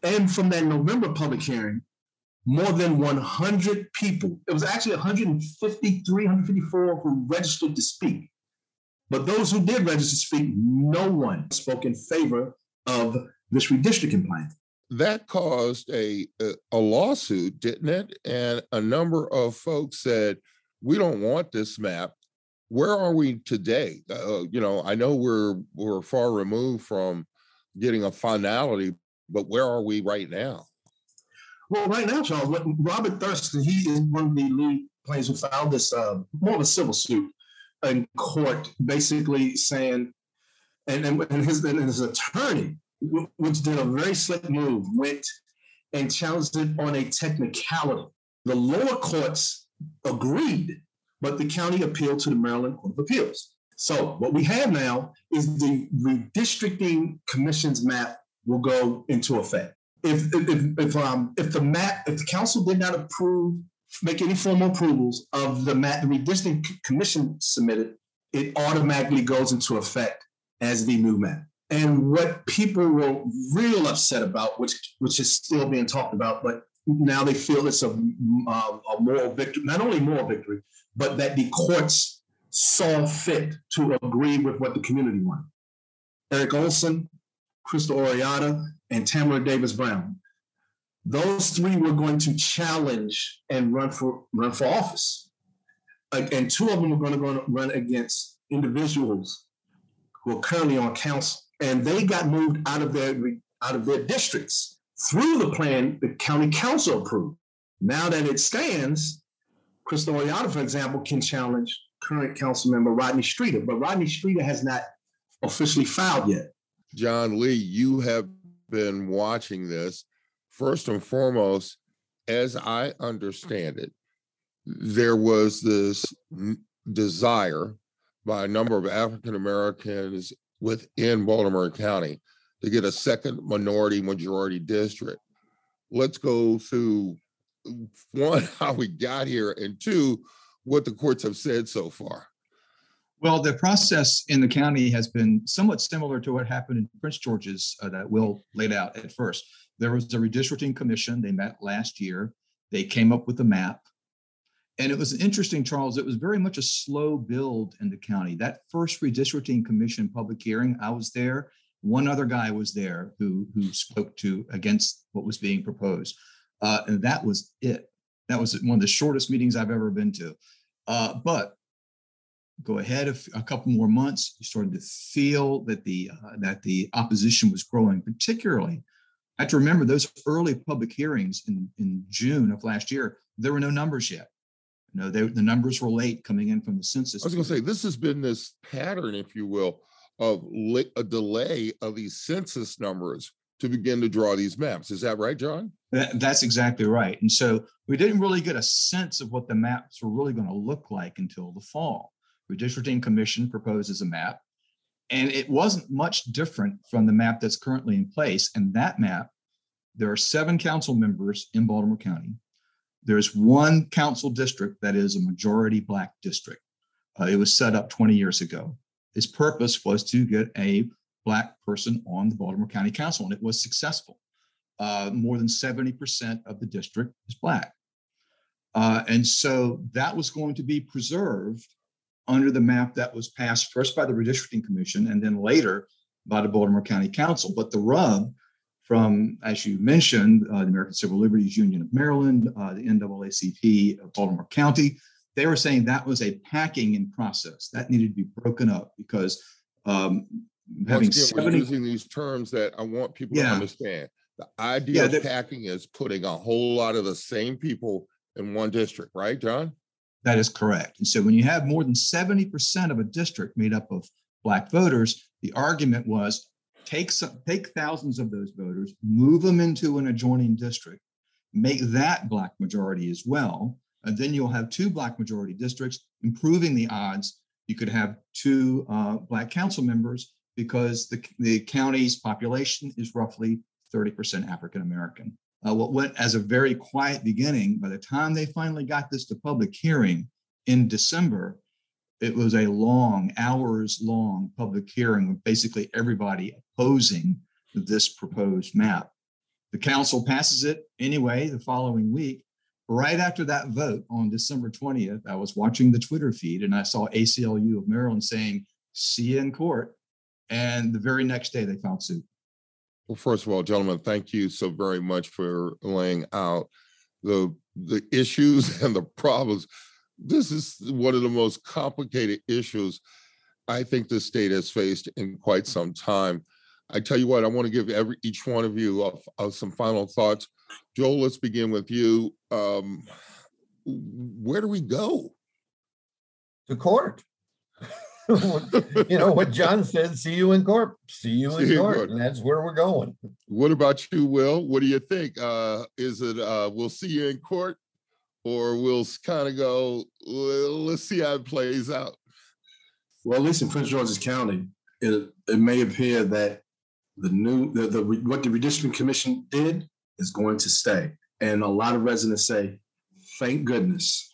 And 0.02 0.30
from 0.30 0.48
that 0.50 0.64
November 0.64 1.12
public 1.12 1.42
hearing, 1.42 1.82
more 2.46 2.72
than 2.72 2.98
100 2.98 3.92
people, 3.92 4.38
it 4.48 4.52
was 4.52 4.62
actually 4.62 4.94
153, 4.94 6.24
154 6.24 7.00
who 7.00 7.26
registered 7.28 7.76
to 7.76 7.82
speak. 7.82 8.30
But 9.10 9.26
those 9.26 9.50
who 9.50 9.64
did 9.64 9.86
register 9.86 10.10
to 10.10 10.16
speak, 10.16 10.52
no 10.56 11.10
one 11.10 11.50
spoke 11.50 11.84
in 11.84 11.94
favor 11.94 12.56
of 12.86 13.16
this 13.50 13.70
redistricting 13.70 14.26
plan. 14.26 14.48
That 14.90 15.26
caused 15.26 15.90
a, 15.92 16.26
a 16.72 16.76
lawsuit, 16.76 17.58
didn't 17.60 17.88
it? 17.88 18.18
And 18.24 18.62
a 18.72 18.80
number 18.80 19.32
of 19.32 19.56
folks 19.56 20.02
said, 20.02 20.38
we 20.82 20.96
don't 20.96 21.20
want 21.20 21.50
this 21.50 21.78
map 21.78 22.12
where 22.68 22.90
are 22.90 23.12
we 23.12 23.38
today? 23.40 24.02
Uh, 24.10 24.42
you 24.50 24.60
know, 24.60 24.82
I 24.84 24.94
know 24.94 25.14
we're 25.14 25.56
we're 25.74 26.02
far 26.02 26.32
removed 26.32 26.84
from 26.84 27.26
getting 27.78 28.04
a 28.04 28.10
finality, 28.10 28.94
but 29.28 29.48
where 29.48 29.64
are 29.64 29.82
we 29.82 30.00
right 30.00 30.28
now? 30.28 30.66
Well, 31.68 31.86
right 31.86 32.06
now, 32.06 32.22
Charles, 32.22 32.60
Robert 32.78 33.20
Thurston, 33.20 33.62
he 33.62 33.90
is 33.90 34.00
one 34.00 34.28
of 34.28 34.36
the 34.36 34.48
lead 34.48 34.86
players 35.04 35.28
who 35.28 35.34
filed 35.34 35.72
this 35.72 35.92
uh, 35.92 36.18
more 36.40 36.54
of 36.54 36.60
a 36.60 36.64
civil 36.64 36.92
suit 36.92 37.32
in 37.84 38.06
court, 38.16 38.70
basically 38.84 39.56
saying, 39.56 40.12
and, 40.86 41.04
and, 41.04 41.26
and 41.30 41.44
his 41.44 41.64
and 41.64 41.80
his 41.80 42.00
attorney, 42.00 42.76
which 43.00 43.62
did 43.62 43.78
a 43.78 43.84
very 43.84 44.14
slick 44.14 44.48
move, 44.48 44.84
went 44.94 45.26
and 45.92 46.12
challenged 46.12 46.56
it 46.56 46.68
on 46.78 46.94
a 46.94 47.04
technicality. 47.04 48.08
The 48.44 48.54
lower 48.54 48.96
courts 48.96 49.66
agreed 50.04 50.80
but 51.20 51.38
the 51.38 51.46
county 51.46 51.82
appealed 51.82 52.18
to 52.20 52.30
the 52.30 52.36
Maryland 52.36 52.78
Court 52.78 52.92
of 52.92 52.98
Appeals. 52.98 53.52
So 53.76 54.16
what 54.18 54.32
we 54.32 54.44
have 54.44 54.72
now 54.72 55.12
is 55.32 55.58
the 55.58 55.88
redistricting 56.02 57.18
commission's 57.28 57.84
map 57.84 58.18
will 58.46 58.58
go 58.58 59.04
into 59.08 59.38
effect. 59.38 59.74
If 60.06 60.34
if 60.34 60.78
if 60.78 60.96
um 60.96 61.34
if 61.36 61.52
the 61.52 62.02
if 62.06 62.18
the 62.18 62.24
council 62.24 62.64
did 62.64 62.78
not 62.78 62.94
approve 62.94 63.58
make 64.02 64.20
any 64.20 64.34
formal 64.34 64.70
approvals 64.70 65.26
of 65.32 65.64
the 65.64 65.74
the 65.74 66.06
redistricting 66.06 66.64
commission 66.84 67.36
submitted, 67.40 67.94
it 68.32 68.52
automatically 68.56 69.22
goes 69.22 69.52
into 69.52 69.76
effect 69.76 70.24
as 70.60 70.86
the 70.86 70.96
new 70.96 71.18
map. 71.18 71.42
And 71.70 72.10
what 72.10 72.46
people 72.46 72.86
were 72.86 73.22
real 73.52 73.88
upset 73.88 74.22
about, 74.22 74.60
which 74.60 74.94
which 74.98 75.18
is 75.18 75.32
still 75.32 75.68
being 75.68 75.86
talked 75.86 76.14
about, 76.14 76.42
but 76.42 76.62
now 76.86 77.24
they 77.24 77.34
feel 77.34 77.66
it's 77.66 77.82
a, 77.82 77.88
uh, 77.88 78.78
a 78.96 79.00
moral 79.00 79.34
victory, 79.34 79.64
not 79.64 79.80
only 79.80 79.98
moral 79.98 80.26
victory, 80.26 80.62
but 80.94 81.16
that 81.18 81.34
the 81.34 81.48
courts 81.50 82.22
saw 82.50 83.04
fit 83.06 83.54
to 83.72 83.98
agree 84.02 84.38
with 84.38 84.60
what 84.60 84.74
the 84.74 84.80
community 84.80 85.18
wanted. 85.20 85.46
Eric 86.32 86.54
Olson, 86.54 87.08
Krystal 87.70 88.06
Oriadha, 88.06 88.64
and 88.90 89.06
Tamara 89.06 89.44
Davis 89.44 89.72
Brown. 89.72 90.16
Those 91.04 91.50
three 91.50 91.76
were 91.76 91.92
going 91.92 92.18
to 92.18 92.36
challenge 92.36 93.42
and 93.50 93.72
run 93.72 93.90
for 93.90 94.24
run 94.32 94.52
for 94.52 94.66
office, 94.66 95.30
and 96.12 96.50
two 96.50 96.68
of 96.68 96.80
them 96.80 96.90
were 96.90 96.96
going 96.96 97.12
to, 97.12 97.44
run 97.48 97.70
against 97.70 98.38
individuals 98.50 99.46
who 100.24 100.36
are 100.36 100.40
currently 100.40 100.78
on 100.78 100.94
council, 100.94 101.40
and 101.60 101.84
they 101.84 102.04
got 102.04 102.28
moved 102.28 102.58
out 102.66 102.82
of 102.82 102.92
their 102.92 103.16
out 103.62 103.76
of 103.76 103.86
their 103.86 104.02
districts 104.04 104.78
through 105.08 105.38
the 105.38 105.50
plan 105.50 105.98
the 106.00 106.08
county 106.14 106.50
council 106.50 107.02
approved. 107.02 107.36
Now 107.80 108.08
that 108.08 108.26
it 108.26 108.40
stands, 108.40 109.22
Krystal 109.88 110.20
Oriadha, 110.20 110.50
for 110.50 110.60
example, 110.60 111.00
can 111.00 111.20
challenge 111.20 111.78
current 112.02 112.38
council 112.38 112.70
member 112.72 112.90
Rodney 112.90 113.22
Streeter, 113.22 113.60
but 113.60 113.76
Rodney 113.76 114.06
Streeter 114.06 114.42
has 114.42 114.64
not 114.64 114.82
officially 115.42 115.84
filed 115.84 116.28
yet. 116.28 116.52
John 116.96 117.38
Lee, 117.38 117.52
you 117.52 118.00
have 118.00 118.26
been 118.70 119.08
watching 119.08 119.68
this. 119.68 120.06
First 120.48 120.88
and 120.88 121.04
foremost, 121.04 121.76
as 122.26 122.56
I 122.56 122.94
understand 122.98 123.78
it, 123.78 123.92
there 124.64 125.14
was 125.14 125.60
this 125.60 126.06
desire 126.90 127.76
by 128.24 128.44
a 128.44 128.48
number 128.48 128.78
of 128.78 128.86
African 128.86 129.34
Americans 129.34 130.32
within 130.60 131.26
Baltimore 131.26 131.70
County 131.70 132.22
to 132.62 132.70
get 132.70 132.84
a 132.84 132.90
second 132.90 133.40
minority 133.42 134.00
majority 134.00 134.58
district. 134.58 135.20
Let's 135.90 136.16
go 136.16 136.58
through 136.58 137.18
one, 138.12 138.48
how 138.58 138.72
we 138.72 138.88
got 138.88 139.26
here, 139.26 139.52
and 139.52 139.78
two, 139.78 140.22
what 140.64 140.86
the 140.86 140.92
courts 140.92 141.22
have 141.24 141.36
said 141.36 141.68
so 141.68 141.90
far. 141.90 142.26
Well, 143.26 143.42
the 143.42 143.54
process 143.54 144.22
in 144.28 144.40
the 144.40 144.46
county 144.46 144.88
has 144.90 145.08
been 145.08 145.44
somewhat 145.48 145.80
similar 145.80 146.20
to 146.20 146.32
what 146.32 146.46
happened 146.46 146.78
in 146.78 147.00
Prince 147.00 147.18
George's 147.18 147.76
uh, 147.82 147.88
that 147.88 148.08
Will 148.08 148.44
laid 148.54 148.72
out 148.72 148.96
at 148.96 149.10
first. 149.10 149.44
There 149.80 149.90
was 149.90 150.14
a 150.14 150.18
redistricting 150.18 150.76
commission. 150.76 151.20
They 151.20 151.32
met 151.32 151.56
last 151.60 152.00
year. 152.00 152.32
They 152.70 152.84
came 152.84 153.12
up 153.12 153.26
with 153.26 153.40
a 153.40 153.44
map. 153.44 153.80
And 154.78 154.92
it 154.92 154.96
was 154.96 155.20
interesting, 155.20 155.64
Charles. 155.64 155.98
It 155.98 156.06
was 156.06 156.14
very 156.14 156.38
much 156.38 156.56
a 156.56 156.62
slow 156.62 157.18
build 157.18 157.74
in 157.80 157.90
the 157.90 157.96
county. 157.96 158.36
That 158.36 158.60
first 158.70 159.00
redistricting 159.00 159.66
commission 159.66 160.08
public 160.08 160.40
hearing, 160.40 160.76
I 160.80 160.90
was 160.90 161.10
there. 161.10 161.50
One 161.80 162.06
other 162.06 162.26
guy 162.26 162.52
was 162.52 162.72
there 162.72 163.12
who, 163.18 163.48
who 163.56 163.72
spoke 163.72 164.16
to 164.18 164.46
against 164.52 165.04
what 165.14 165.26
was 165.26 165.38
being 165.38 165.64
proposed. 165.64 166.16
Uh, 166.62 166.82
and 166.86 167.02
that 167.02 167.24
was 167.24 167.50
it. 167.60 167.90
That 168.28 168.38
was 168.38 168.62
one 168.62 168.76
of 168.76 168.82
the 168.82 168.86
shortest 168.86 169.32
meetings 169.32 169.56
I've 169.56 169.72
ever 169.72 169.90
been 169.90 170.12
to. 170.12 170.36
Uh, 170.86 171.14
but 171.24 171.56
go 172.62 172.78
ahead 172.78 173.08
a, 173.08 173.14
a, 173.34 173.42
couple 173.42 173.72
more 173.72 173.88
months, 173.88 174.36
you 174.38 174.44
started 174.44 174.72
to 174.72 174.80
feel 174.80 175.60
that 175.64 175.84
the 175.84 176.10
uh, 176.12 176.30
that 176.38 176.62
the 176.62 176.88
opposition 176.94 177.50
was 177.50 177.62
growing. 177.62 178.02
Particularly, 178.02 178.82
I 179.38 179.42
have 179.42 179.50
to 179.50 179.58
remember 179.58 179.84
those 179.84 180.10
early 180.26 180.54
public 180.54 180.92
hearings 180.92 181.42
in 181.48 181.68
in 181.78 182.04
June 182.08 182.50
of 182.50 182.64
last 182.64 182.90
year. 182.90 183.18
There 183.38 183.52
were 183.52 183.60
no 183.60 183.70
numbers 183.70 184.10
yet. 184.10 184.28
You 184.94 185.02
know, 185.02 185.10
they, 185.10 185.22
the 185.22 185.42
numbers 185.42 185.82
were 185.82 185.90
late 185.90 186.24
coming 186.24 186.48
in 186.48 186.62
from 186.62 186.78
the 186.78 186.84
census. 186.84 187.22
I 187.22 187.26
was 187.26 187.34
going 187.34 187.44
to 187.44 187.54
say 187.54 187.60
this 187.60 187.82
has 187.82 187.96
been 187.96 188.22
this 188.22 188.54
pattern, 188.70 189.14
if 189.14 189.34
you 189.34 189.46
will, 189.46 189.80
of 190.18 190.44
a 190.96 191.04
delay 191.04 191.72
of 191.82 191.94
these 191.94 192.20
census 192.20 192.80
numbers 192.80 193.32
to 193.60 193.68
begin 193.68 194.00
to 194.00 194.08
draw 194.08 194.36
these 194.36 194.58
maps. 194.58 194.90
Is 194.90 195.00
that 195.02 195.18
right, 195.18 195.36
John? 195.36 195.72
That, 195.92 196.18
that's 196.20 196.42
exactly 196.42 196.86
right. 196.86 197.20
And 197.20 197.30
so 197.30 197.64
we 197.86 197.96
didn't 197.96 198.20
really 198.20 198.40
get 198.40 198.56
a 198.56 198.62
sense 198.62 199.20
of 199.20 199.30
what 199.32 199.48
the 199.48 199.54
maps 199.54 200.02
were 200.02 200.10
really 200.10 200.32
going 200.32 200.48
to 200.48 200.54
look 200.54 200.90
like 200.90 201.18
until 201.18 201.52
the 201.52 201.60
fall. 201.60 202.12
Redistricting 202.50 203.02
Commission 203.02 203.50
proposes 203.50 204.02
a 204.02 204.06
map, 204.06 204.40
and 205.10 205.30
it 205.30 205.48
wasn't 205.48 205.90
much 205.90 206.24
different 206.24 206.78
from 206.90 207.06
the 207.06 207.12
map 207.12 207.40
that's 207.40 207.56
currently 207.56 207.96
in 207.96 208.08
place. 208.08 208.50
And 208.54 208.72
that 208.74 208.98
map, 208.98 209.30
there 209.94 210.10
are 210.10 210.16
seven 210.16 210.58
council 210.58 210.94
members 210.94 211.48
in 211.54 211.66
Baltimore 211.66 211.96
County. 211.96 212.34
There's 213.02 213.34
one 213.34 213.86
council 213.90 214.30
district 214.30 214.80
that 214.82 214.96
is 214.96 215.16
a 215.16 215.20
majority 215.20 215.80
Black 215.80 216.12
district. 216.22 216.60
Uh, 217.20 217.26
it 217.26 217.36
was 217.36 217.54
set 217.54 217.74
up 217.74 217.88
20 217.88 218.14
years 218.14 218.40
ago. 218.40 218.76
Its 219.14 219.26
purpose 219.26 219.84
was 219.84 220.04
to 220.10 220.26
get 220.26 220.50
a 220.58 220.88
Black 221.24 221.54
person 221.64 222.02
on 222.06 222.28
the 222.28 222.36
Baltimore 222.36 222.68
County 222.68 222.90
Council, 222.90 223.24
and 223.24 223.32
it 223.32 223.42
was 223.42 223.62
successful. 223.62 224.18
Uh, 224.78 225.10
more 225.12 225.38
than 225.38 225.46
70% 225.46 226.40
of 226.46 226.60
the 226.60 226.66
district 226.66 227.14
is 227.28 227.34
Black. 227.34 227.72
Uh, 228.74 229.02
and 229.08 229.26
so 229.26 229.80
that 229.92 230.14
was 230.14 230.28
going 230.28 230.54
to 230.54 230.62
be 230.62 230.80
preserved 230.80 231.66
under 232.28 232.50
the 232.50 232.60
map 232.60 232.94
that 232.94 233.14
was 233.14 233.28
passed 233.30 233.72
first 233.72 233.94
by 233.94 234.04
the 234.04 234.12
Redistricting 234.12 234.64
Commission 234.64 235.08
and 235.08 235.22
then 235.22 235.40
later 235.40 235.88
by 236.26 236.40
the 236.40 236.48
Baltimore 236.48 236.82
County 236.82 237.08
Council. 237.08 237.52
But 237.54 237.70
the 237.70 237.78
rub 237.78 238.32
from, 238.82 239.38
as 239.42 239.66
you 239.66 239.78
mentioned, 239.78 240.46
uh, 240.52 240.60
the 240.60 240.66
American 240.66 240.94
Civil 240.94 241.18
Liberties 241.18 241.56
Union 241.56 241.82
of 241.82 241.92
Maryland, 241.92 242.52
uh, 242.56 242.74
the 242.74 242.82
NAACP 242.82 244.00
of 244.00 244.12
Baltimore 244.12 244.46
County, 244.50 244.98
they 245.34 245.46
were 245.46 245.56
saying 245.56 245.84
that 245.84 246.06
was 246.06 246.22
a 246.22 246.36
packing 246.38 246.94
in 246.94 247.10
process 247.10 247.68
that 247.72 247.90
needed 247.90 248.08
to 248.08 248.14
be 248.14 248.28
broken 248.36 248.70
up 248.70 248.92
because 248.96 249.42
um, 249.84 250.26
having 250.88 251.08
again, 251.08 251.24
70, 251.24 251.58
using 251.58 251.84
these 251.84 252.06
terms 252.08 252.50
that 252.52 252.74
I 252.78 252.82
want 252.82 253.14
people 253.14 253.36
yeah. 253.36 253.44
to 253.44 253.50
understand. 253.50 254.08
The 254.38 254.48
idea 254.58 255.06
yeah, 255.06 255.16
of 255.16 255.22
packing 255.22 255.64
is 255.64 255.86
putting 255.86 256.24
a 256.24 256.36
whole 256.36 256.74
lot 256.74 256.96
of 256.96 257.04
the 257.04 257.14
same 257.14 257.56
people 257.56 258.06
in 258.36 258.54
one 258.54 258.70
district, 258.70 259.12
right, 259.14 259.38
John? 259.38 259.72
That 260.26 260.38
is 260.38 260.48
correct. 260.48 260.98
And 260.98 261.06
so 261.06 261.22
when 261.22 261.34
you 261.34 261.44
have 261.44 261.66
more 261.66 261.84
than 261.84 261.92
70% 261.94 262.90
of 262.90 262.98
a 262.98 263.04
district 263.04 263.56
made 263.56 263.72
up 263.72 263.92
of 263.92 264.10
Black 264.42 264.72
voters, 264.72 265.28
the 265.40 265.52
argument 265.52 266.04
was 266.04 266.48
take, 266.84 267.12
some, 267.12 267.38
take 267.46 267.68
thousands 267.68 268.18
of 268.18 268.32
those 268.32 268.50
voters, 268.50 268.92
move 269.04 269.42
them 269.42 269.60
into 269.60 269.98
an 269.98 270.08
adjoining 270.08 270.56
district, 270.56 271.00
make 271.54 271.78
that 271.80 272.28
Black 272.28 272.50
majority 272.58 273.08
as 273.08 273.22
well. 273.24 273.78
And 274.02 274.18
then 274.18 274.34
you'll 274.34 274.48
have 274.48 274.68
two 274.68 274.90
Black 274.90 275.16
majority 275.16 275.52
districts, 275.52 276.04
improving 276.22 276.74
the 276.74 276.88
odds. 276.90 277.40
You 277.68 277.76
could 277.76 277.88
have 277.88 278.16
two 278.34 278.84
uh, 278.90 279.18
Black 279.18 279.48
council 279.48 279.84
members 279.84 280.34
because 280.56 281.08
the, 281.08 281.24
the 281.38 281.60
county's 281.60 282.16
population 282.16 282.92
is 282.96 283.14
roughly 283.14 283.60
30% 283.94 284.48
African 284.50 284.82
American 284.82 285.38
uh, 285.66 285.74
what 285.74 285.92
went 285.92 286.18
as 286.18 286.34
a 286.34 286.40
very 286.40 286.74
quiet 286.74 287.24
beginning, 287.24 287.78
by 287.78 287.88
the 287.88 287.98
time 287.98 288.34
they 288.34 288.46
finally 288.46 288.84
got 288.84 289.10
this 289.10 289.24
to 289.26 289.34
public 289.36 289.74
hearing 289.74 290.28
in 290.66 290.88
December, 290.88 291.58
it 292.20 292.34
was 292.34 292.54
a 292.54 292.66
long, 292.66 293.32
hours 293.36 294.00
long 294.02 294.50
public 294.56 294.88
hearing 294.88 295.28
with 295.28 295.42
basically 295.44 295.90
everybody 295.94 296.56
opposing 296.78 297.38
this 297.74 298.08
proposed 298.08 298.74
map. 298.74 299.10
The 299.72 299.78
council 299.78 300.24
passes 300.24 300.64
it 300.64 300.84
anyway 300.98 301.48
the 301.48 301.58
following 301.58 302.12
week. 302.12 302.42
Right 302.88 303.18
after 303.18 303.44
that 303.44 303.68
vote 303.68 304.04
on 304.08 304.30
December 304.30 304.70
20th, 304.70 305.22
I 305.28 305.34
was 305.34 305.56
watching 305.56 305.90
the 305.90 305.98
Twitter 305.98 306.32
feed 306.32 306.62
and 306.62 306.74
I 306.74 306.84
saw 306.84 307.08
ACLU 307.08 307.76
of 307.76 307.88
Maryland 307.88 308.22
saying, 308.22 308.64
see 308.92 309.24
you 309.24 309.40
in 309.40 309.52
court. 309.52 309.94
And 310.48 310.94
the 310.94 311.00
very 311.00 311.24
next 311.24 311.52
day, 311.52 311.64
they 311.64 311.76
filed 311.76 312.02
suit. 312.02 312.24
Well, 313.08 313.16
first 313.16 313.46
of 313.46 313.52
all, 313.52 313.62
gentlemen, 313.62 314.00
thank 314.00 314.32
you 314.32 314.48
so 314.48 314.70
very 314.70 315.00
much 315.00 315.28
for 315.28 315.74
laying 315.82 316.26
out 316.32 316.68
the 317.22 317.54
the 317.74 318.02
issues 318.12 318.82
and 318.82 318.94
the 318.94 319.02
problems. 319.02 319.66
This 320.18 320.50
is 320.50 320.78
one 320.92 321.14
of 321.14 321.22
the 321.22 321.28
most 321.28 321.62
complicated 321.64 322.40
issues 322.48 323.00
I 323.68 323.82
think 323.82 324.08
the 324.08 324.20
state 324.20 324.50
has 324.52 324.70
faced 324.70 325.08
in 325.16 325.38
quite 325.38 325.66
some 325.66 325.92
time. 325.92 326.44
I 326.90 327.00
tell 327.00 327.18
you 327.18 327.26
what, 327.26 327.44
I 327.44 327.48
want 327.48 327.66
to 327.66 327.72
give 327.72 327.90
every 327.90 328.16
each 328.22 328.46
one 328.46 328.64
of 328.64 328.78
you 328.78 329.04
uh, 329.04 329.16
uh, 329.38 329.50
some 329.50 329.72
final 329.72 330.06
thoughts. 330.06 330.48
Joel, 330.96 331.20
let's 331.20 331.38
begin 331.38 331.70
with 331.70 331.90
you. 331.90 332.32
Um, 332.50 333.02
where 333.84 334.60
do 334.60 334.68
we 334.68 334.80
go? 334.80 335.32
To 336.68 336.76
court. 336.76 337.22
you 339.08 339.18
know 339.18 339.32
what 339.32 339.52
John 339.52 339.84
said, 339.84 340.18
see 340.18 340.34
you 340.34 340.52
in 340.52 340.64
court, 340.64 340.96
see 341.08 341.30
you 341.30 341.50
see 341.52 341.74
in 341.74 341.80
court. 341.80 342.10
And 342.10 342.20
that's 342.20 342.40
where 342.40 342.62
we're 342.62 342.74
going. 342.74 343.16
What 343.46 343.70
about 343.70 344.10
you, 344.10 344.26
Will? 344.26 344.66
What 344.66 344.80
do 344.80 344.86
you 344.86 344.98
think? 344.98 345.40
Uh, 345.40 345.84
is 345.96 346.22
it 346.22 346.38
uh, 346.38 346.70
we'll 346.72 346.88
see 346.88 347.08
you 347.08 347.28
in 347.28 347.38
court 347.38 347.78
or 348.44 348.80
we'll 348.80 349.06
kind 349.24 349.48
of 349.48 349.56
go, 349.56 350.04
let's 350.26 351.04
see 351.04 351.20
how 351.20 351.34
it 351.34 351.44
plays 351.44 351.90
out? 351.90 352.16
Well, 353.24 353.40
at 353.40 353.44
least 353.44 353.62
in 353.62 353.68
Prince 353.68 353.88
George's 353.88 354.18
County, 354.18 354.68
it, 355.00 355.30
it 355.48 355.58
may 355.58 355.82
appear 355.82 356.24
that 356.24 356.62
the 357.16 357.30
new 357.30 357.72
the, 357.72 357.88
the 357.88 358.02
what 358.02 358.42
the 358.42 358.48
redistricting 358.48 358.94
commission 358.94 359.46
did 359.50 359.88
is 360.18 360.30
going 360.30 360.58
to 360.58 360.68
stay. 360.68 361.12
And 361.40 361.62
a 361.62 361.68
lot 361.68 361.94
of 361.94 362.02
residents 362.02 362.46
say, 362.46 362.78
thank 363.38 363.64
goodness. 363.64 364.32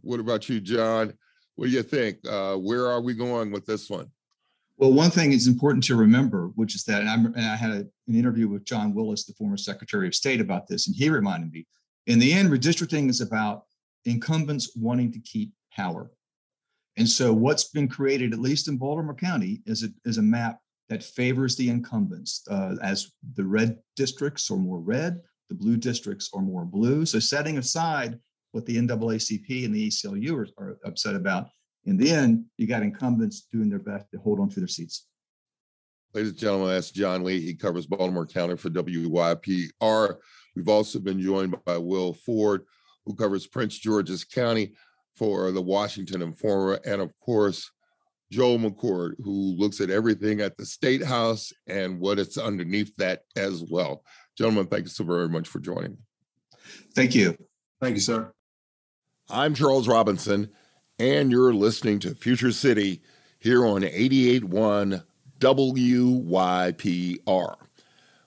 What 0.00 0.20
about 0.20 0.48
you, 0.48 0.60
John? 0.60 1.14
What 1.56 1.66
do 1.66 1.72
you 1.72 1.82
think? 1.82 2.18
Uh, 2.28 2.56
where 2.56 2.86
are 2.86 3.00
we 3.00 3.14
going 3.14 3.50
with 3.50 3.66
this 3.66 3.90
one? 3.90 4.10
Well, 4.78 4.92
one 4.92 5.10
thing 5.10 5.32
is 5.32 5.46
important 5.46 5.84
to 5.84 5.96
remember, 5.96 6.48
which 6.54 6.74
is 6.74 6.84
that, 6.84 7.02
and, 7.02 7.26
and 7.36 7.46
i 7.46 7.54
had 7.54 7.70
a, 7.70 7.86
an 8.08 8.14
interview 8.14 8.48
with 8.48 8.64
John 8.64 8.94
Willis, 8.94 9.24
the 9.24 9.34
former 9.34 9.56
Secretary 9.56 10.08
of 10.08 10.14
State, 10.14 10.40
about 10.40 10.66
this, 10.66 10.86
and 10.86 10.96
he 10.96 11.08
reminded 11.08 11.52
me 11.52 11.66
in 12.06 12.18
the 12.18 12.32
end, 12.32 12.50
redistricting 12.50 13.08
is 13.08 13.20
about 13.20 13.64
incumbents 14.04 14.76
wanting 14.76 15.12
to 15.12 15.20
keep 15.20 15.52
power. 15.74 16.10
And 16.96 17.08
so, 17.08 17.32
what's 17.32 17.64
been 17.64 17.88
created, 17.88 18.32
at 18.32 18.40
least 18.40 18.68
in 18.68 18.76
Baltimore 18.76 19.14
County, 19.14 19.62
is 19.66 19.84
a, 19.84 19.88
is 20.04 20.18
a 20.18 20.22
map 20.22 20.58
that 20.88 21.02
favors 21.02 21.56
the 21.56 21.70
incumbents, 21.70 22.42
uh, 22.50 22.76
as 22.82 23.12
the 23.34 23.44
red 23.44 23.78
districts 23.96 24.50
are 24.50 24.56
more 24.56 24.80
red, 24.80 25.20
the 25.48 25.54
blue 25.54 25.76
districts 25.76 26.28
are 26.34 26.42
more 26.42 26.64
blue. 26.64 27.06
So, 27.06 27.18
setting 27.18 27.56
aside 27.56 28.18
what 28.52 28.66
the 28.66 28.76
NAACP 28.76 29.64
and 29.64 29.74
the 29.74 29.88
ACLU 29.88 30.36
are, 30.36 30.48
are 30.62 30.78
upset 30.84 31.16
about, 31.16 31.48
in 31.84 31.96
the 31.96 32.10
end, 32.10 32.44
you 32.58 32.66
got 32.66 32.82
incumbents 32.82 33.48
doing 33.52 33.68
their 33.68 33.78
best 33.78 34.06
to 34.12 34.18
hold 34.18 34.38
on 34.38 34.48
to 34.50 34.60
their 34.60 34.68
seats. 34.68 35.06
Ladies 36.14 36.30
and 36.30 36.38
gentlemen, 36.38 36.68
that's 36.68 36.90
John 36.90 37.24
Lee. 37.24 37.40
He 37.40 37.54
covers 37.54 37.86
Baltimore 37.86 38.26
County 38.26 38.56
for 38.56 38.68
WYPR. 38.68 40.16
We've 40.54 40.68
also 40.68 41.00
been 41.00 41.20
joined 41.20 41.56
by 41.64 41.78
Will 41.78 42.12
Ford, 42.12 42.62
who 43.06 43.14
covers 43.14 43.46
Prince 43.46 43.78
George's 43.78 44.22
County 44.22 44.74
for 45.16 45.50
the 45.50 45.62
Washington 45.62 46.22
Informer, 46.22 46.78
and 46.84 47.00
of 47.00 47.18
course, 47.18 47.70
Joel 48.30 48.58
McCord, 48.58 49.12
who 49.22 49.54
looks 49.56 49.80
at 49.80 49.90
everything 49.90 50.40
at 50.40 50.56
the 50.56 50.64
State 50.64 51.04
House 51.04 51.52
and 51.66 52.00
what 52.00 52.18
it's 52.18 52.38
underneath 52.38 52.94
that 52.96 53.20
as 53.36 53.62
well. 53.70 54.02
Gentlemen, 54.38 54.66
thank 54.66 54.84
you 54.84 54.90
so 54.90 55.04
very 55.04 55.28
much 55.28 55.48
for 55.48 55.60
joining. 55.60 55.92
Me. 55.92 55.98
Thank 56.94 57.14
you. 57.14 57.36
Thank 57.80 57.96
you, 57.96 58.00
sir. 58.00 58.32
I'm 59.32 59.54
Charles 59.54 59.88
Robinson, 59.88 60.50
and 60.98 61.30
you're 61.30 61.54
listening 61.54 62.00
to 62.00 62.14
Future 62.14 62.52
City 62.52 63.00
here 63.38 63.64
on 63.64 63.82
881 63.82 65.02
WYPR. 65.38 67.54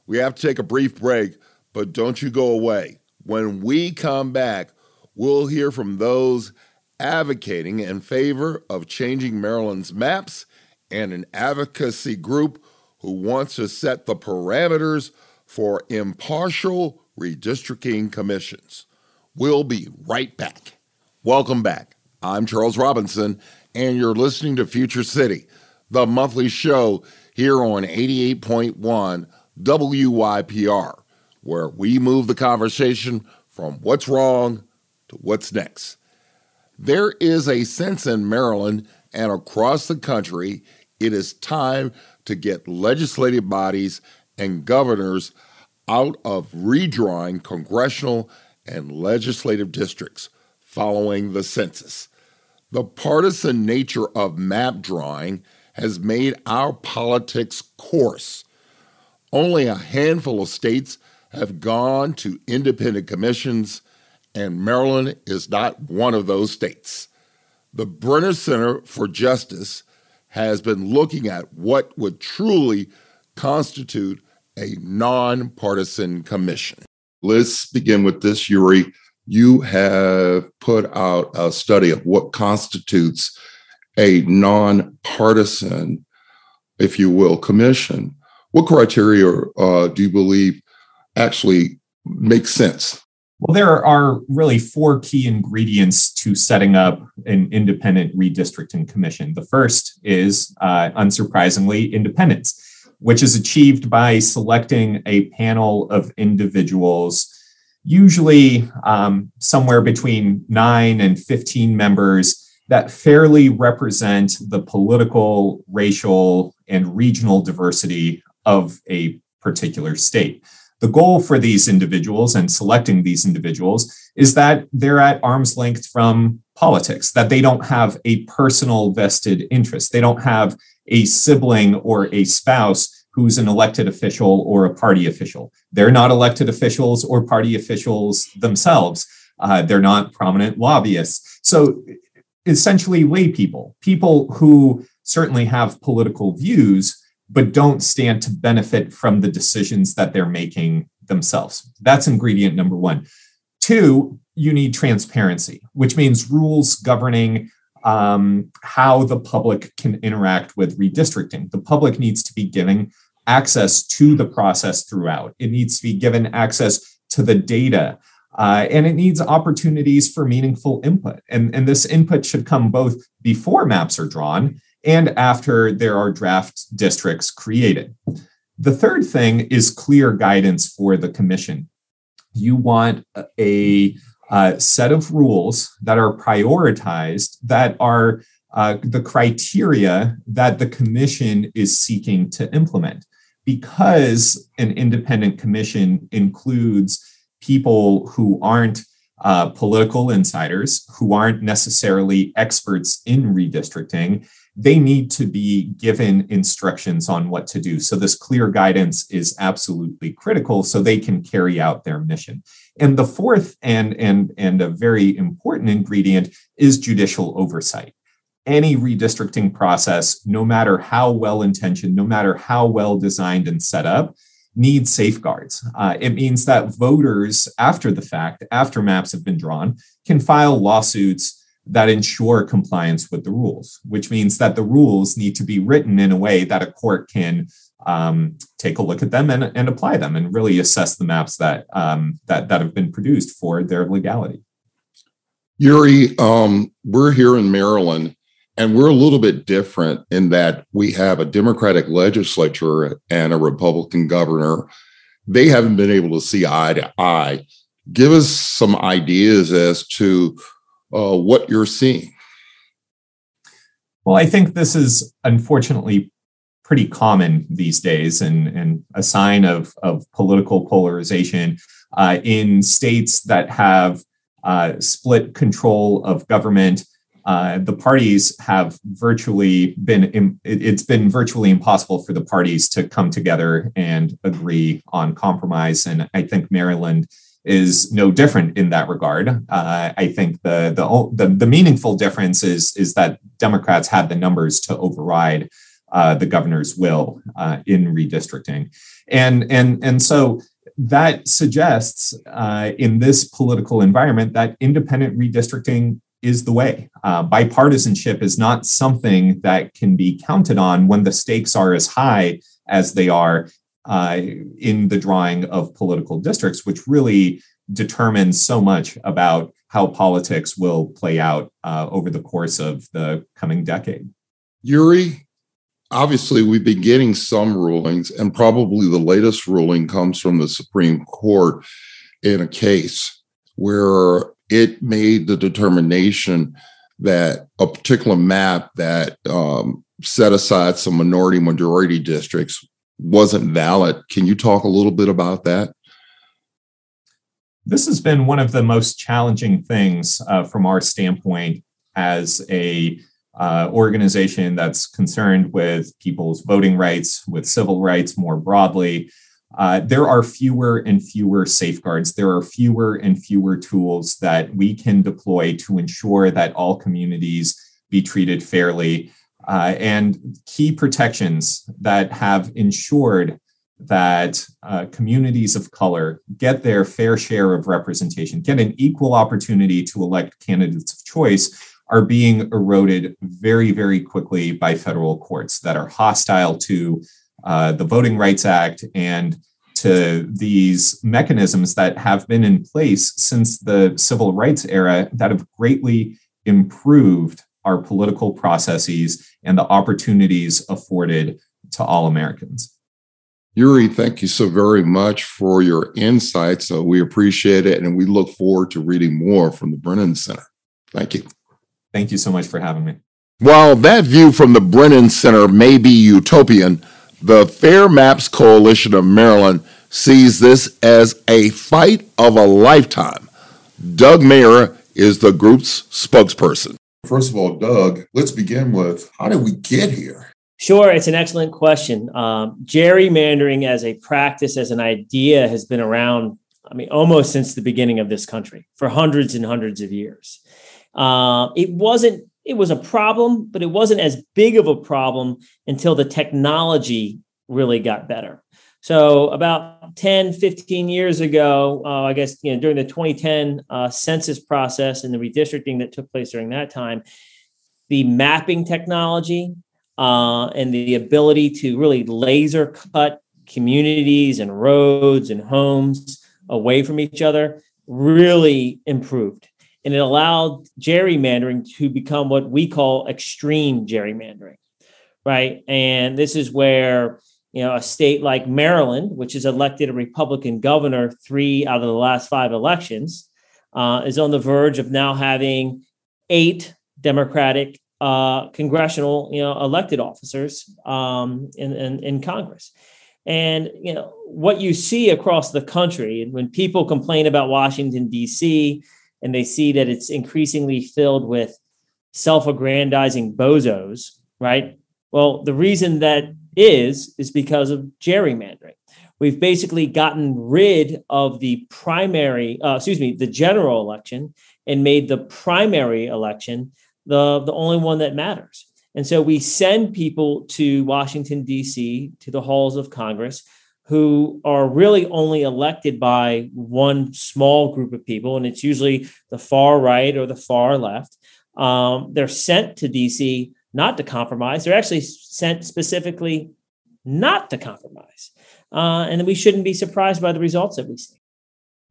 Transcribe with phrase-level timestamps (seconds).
[0.08, 1.36] We have to take a brief break,
[1.74, 2.98] but don't you go away.
[3.22, 4.72] When we come back,
[5.14, 6.54] we'll hear from those
[7.00, 10.48] advocating in favor of changing Maryland's maps
[10.90, 12.66] and an advocacy group
[13.02, 15.12] who wants to set the parameters
[15.46, 18.88] for impartial redistricting commissions.
[19.36, 20.80] We'll be right back.
[21.26, 21.96] Welcome back.
[22.22, 23.42] I'm Charles Robinson,
[23.74, 25.48] and you're listening to Future City,
[25.90, 29.26] the monthly show here on 88.1
[29.60, 31.00] WYPR,
[31.42, 34.66] where we move the conversation from what's wrong
[35.08, 35.98] to what's next.
[36.78, 40.62] There is a sense in Maryland and across the country,
[41.00, 41.92] it is time
[42.26, 44.00] to get legislative bodies
[44.38, 45.32] and governors
[45.88, 48.30] out of redrawing congressional
[48.68, 50.30] and legislative districts
[50.76, 52.10] following the census.
[52.70, 55.42] The partisan nature of map drawing
[55.74, 58.44] has made our politics coarse.
[59.32, 60.98] Only a handful of states
[61.30, 63.82] have gone to independent commissions
[64.36, 67.08] and Maryland is not one of those states.
[67.74, 69.84] The Brennan Center for Justice
[70.28, 72.90] has been looking at what would truly
[73.36, 74.22] constitute
[74.58, 76.80] a nonpartisan commission.
[77.22, 78.94] Let's begin with this, Yuri.
[79.28, 83.38] You have put out a study of what constitutes
[83.98, 86.06] a nonpartisan,
[86.80, 88.16] if you will, commission.
[88.52, 90.62] What criteria uh, do you believe
[91.16, 93.02] actually make sense
[93.40, 99.34] well, there are really four key ingredients to setting up an independent redistricting commission.
[99.34, 102.62] The first is, uh, unsurprisingly, independence,
[103.00, 107.28] which is achieved by selecting a panel of individuals,
[107.86, 116.98] usually um, somewhere between nine and 15 members, that fairly represent the political, racial, and
[116.98, 120.44] regional diversity of a particular state.
[120.82, 125.86] The goal for these individuals and selecting these individuals is that they're at arm's length
[125.86, 129.92] from politics, that they don't have a personal vested interest.
[129.92, 135.08] They don't have a sibling or a spouse who's an elected official or a party
[135.08, 135.54] official.
[135.72, 139.08] They're not elected officials or party officials themselves.
[139.40, 141.40] Uh, they're not prominent lobbyists.
[141.42, 141.82] So
[142.46, 149.22] essentially, lay people, people who certainly have political views, but don't stand to benefit from
[149.22, 151.72] the decisions that they're making themselves.
[151.82, 153.08] That's ingredient number one.
[153.62, 157.50] Two, you need transparency, which means rules governing
[157.86, 161.52] um, how the public can interact with redistricting.
[161.52, 162.92] The public needs to be given
[163.28, 167.98] access to the process throughout, it needs to be given access to the data.
[168.38, 171.22] Uh, and it needs opportunities for meaningful input.
[171.30, 176.12] And, and this input should come both before maps are drawn and after there are
[176.12, 177.96] draft districts created.
[178.58, 181.70] The third thing is clear guidance for the commission.
[182.34, 183.06] You want
[183.40, 183.96] a,
[184.32, 188.22] a set of rules that are prioritized, that are
[188.54, 193.06] uh, the criteria that the commission is seeking to implement.
[193.46, 197.04] Because an independent commission includes
[197.42, 198.82] people who aren't
[199.24, 204.28] uh, political insiders, who aren't necessarily experts in redistricting,
[204.58, 207.80] they need to be given instructions on what to do.
[207.80, 212.44] So, this clear guidance is absolutely critical so they can carry out their mission.
[212.80, 217.94] And the fourth and, and, and a very important ingredient is judicial oversight.
[218.46, 223.86] Any redistricting process, no matter how well intentioned, no matter how well designed and set
[223.86, 224.16] up,
[224.56, 225.68] needs safeguards.
[225.76, 230.58] Uh, it means that voters, after the fact, after maps have been drawn, can file
[230.58, 235.60] lawsuits that ensure compliance with the rules, which means that the rules need to be
[235.60, 237.48] written in a way that a court can
[237.86, 241.38] um, take a look at them and, and apply them and really assess the maps
[241.38, 244.42] that, um, that, that have been produced for their legality.
[245.58, 248.15] Yuri, um, we're here in Maryland
[248.58, 253.38] and we're a little bit different in that we have a Democratic legislature and a
[253.38, 254.68] Republican governor.
[255.28, 257.46] They haven't been able to see eye to eye.
[257.92, 260.38] Give us some ideas as to
[260.94, 262.14] uh, what you're seeing.
[264.06, 266.12] Well, I think this is unfortunately
[266.64, 271.58] pretty common these days and, and a sign of, of political polarization
[271.98, 274.04] uh, in states that have
[274.44, 276.86] uh, split control of government.
[277.26, 283.10] Uh, the parties have virtually been, it's been virtually impossible for the parties to come
[283.10, 285.88] together and agree on compromise.
[285.88, 287.08] And I think Maryland
[287.46, 289.30] is no different in that regard.
[289.50, 294.16] Uh, I think the, the, the the meaningful difference is is that Democrats had the
[294.16, 295.50] numbers to override
[295.92, 298.76] uh, the governor's will uh, in redistricting,
[299.08, 300.42] and and and so
[300.78, 306.90] that suggests uh, in this political environment that independent redistricting is the way.
[307.04, 311.86] Uh, bipartisanship is not something that can be counted on when the stakes are as
[311.86, 313.48] high as they are
[313.86, 314.20] uh,
[314.58, 320.88] in the drawing of political districts, which really determines so much about how politics will
[320.88, 324.10] play out uh, over the course of the coming decade.
[324.64, 325.28] Yuri,
[325.92, 331.06] obviously, we've been getting some rulings, and probably the latest ruling comes from the Supreme
[331.06, 331.64] Court
[332.24, 333.22] in a case
[333.58, 336.56] where it made the determination
[337.00, 342.66] that a particular map that um, set aside some minority majority districts
[342.98, 344.02] wasn't valid.
[344.10, 345.74] Can you talk a little bit about that?
[347.66, 351.64] This has been one of the most challenging things uh, from our standpoint
[351.96, 353.00] as a
[353.38, 359.10] uh, organization that's concerned with people's voting rights, with civil rights more broadly.
[359.58, 362.14] Uh, there are fewer and fewer safeguards.
[362.14, 367.60] There are fewer and fewer tools that we can deploy to ensure that all communities
[367.90, 369.12] be treated fairly
[369.48, 373.40] uh, and key protections that have ensured
[373.78, 379.84] that uh, communities of color get their fair share of representation, get an equal opportunity
[379.84, 385.78] to elect candidates of choice, are being eroded very, very quickly by federal courts that
[385.78, 387.04] are hostile to
[387.46, 389.38] uh, the Voting Rights Act and
[389.76, 395.46] to these mechanisms that have been in place since the civil rights era that have
[395.52, 401.40] greatly improved our political processes and the opportunities afforded
[401.72, 402.78] to all Americans.
[403.56, 406.68] Yuri, thank you so very much for your insights.
[406.68, 410.46] So we appreciate it and we look forward to reading more from the Brennan Center.
[410.92, 411.24] Thank you.
[411.94, 412.96] Thank you so much for having me.
[413.40, 416.86] While that view from the Brennan Center may be utopian,
[417.22, 423.30] the Fair Maps Coalition of Maryland sees this as a fight of a lifetime.
[423.96, 426.76] Doug Mayer is the group's spokesperson.
[427.06, 430.32] First of all, Doug, let's begin with how did we get here?
[430.58, 432.10] Sure, it's an excellent question.
[432.16, 436.40] Um, gerrymandering as a practice, as an idea, has been around,
[436.70, 440.40] I mean, almost since the beginning of this country for hundreds and hundreds of years.
[440.96, 445.38] Uh, it wasn't, it was a problem, but it wasn't as big of a problem
[445.68, 448.44] until the technology really got better.
[448.82, 453.90] So about 10, 15 years ago, uh, I guess, you know, during the 2010 uh,
[453.90, 457.02] census process and the redistricting that took place during that time,
[457.90, 459.56] the mapping technology
[459.98, 467.00] uh, and the ability to really laser cut communities and roads and homes away from
[467.00, 469.48] each other really improved.
[469.86, 474.58] And it allowed gerrymandering to become what we call extreme gerrymandering,
[475.24, 475.64] right?
[475.68, 477.20] And this is where
[477.56, 481.88] you know, a state like Maryland, which has elected a Republican governor three out of
[481.88, 483.30] the last five elections,
[483.72, 485.86] uh, is on the verge of now having
[486.30, 492.72] eight Democratic uh, congressional, you know, elected officers um, in, in, in Congress.
[493.26, 498.84] And you know what you see across the country, when people complain about Washington D.C.
[499.26, 501.58] and they see that it's increasingly filled with
[502.14, 504.78] self-aggrandizing bozos, right?
[505.12, 508.78] Well, the reason that is is because of gerrymandering.
[509.20, 514.36] We've basically gotten rid of the primary, uh, excuse me, the general election,
[514.68, 516.74] and made the primary election
[517.08, 518.68] the the only one that matters.
[518.94, 522.12] And so we send people to Washington D.C.
[522.20, 523.44] to the halls of Congress
[523.88, 529.38] who are really only elected by one small group of people, and it's usually the
[529.38, 531.18] far right or the far left.
[531.56, 534.64] Um, they're sent to DC not to compromise.
[534.64, 536.52] They're actually sent specifically
[537.04, 538.32] not to compromise.
[538.72, 541.16] Uh, and we shouldn't be surprised by the results that we see.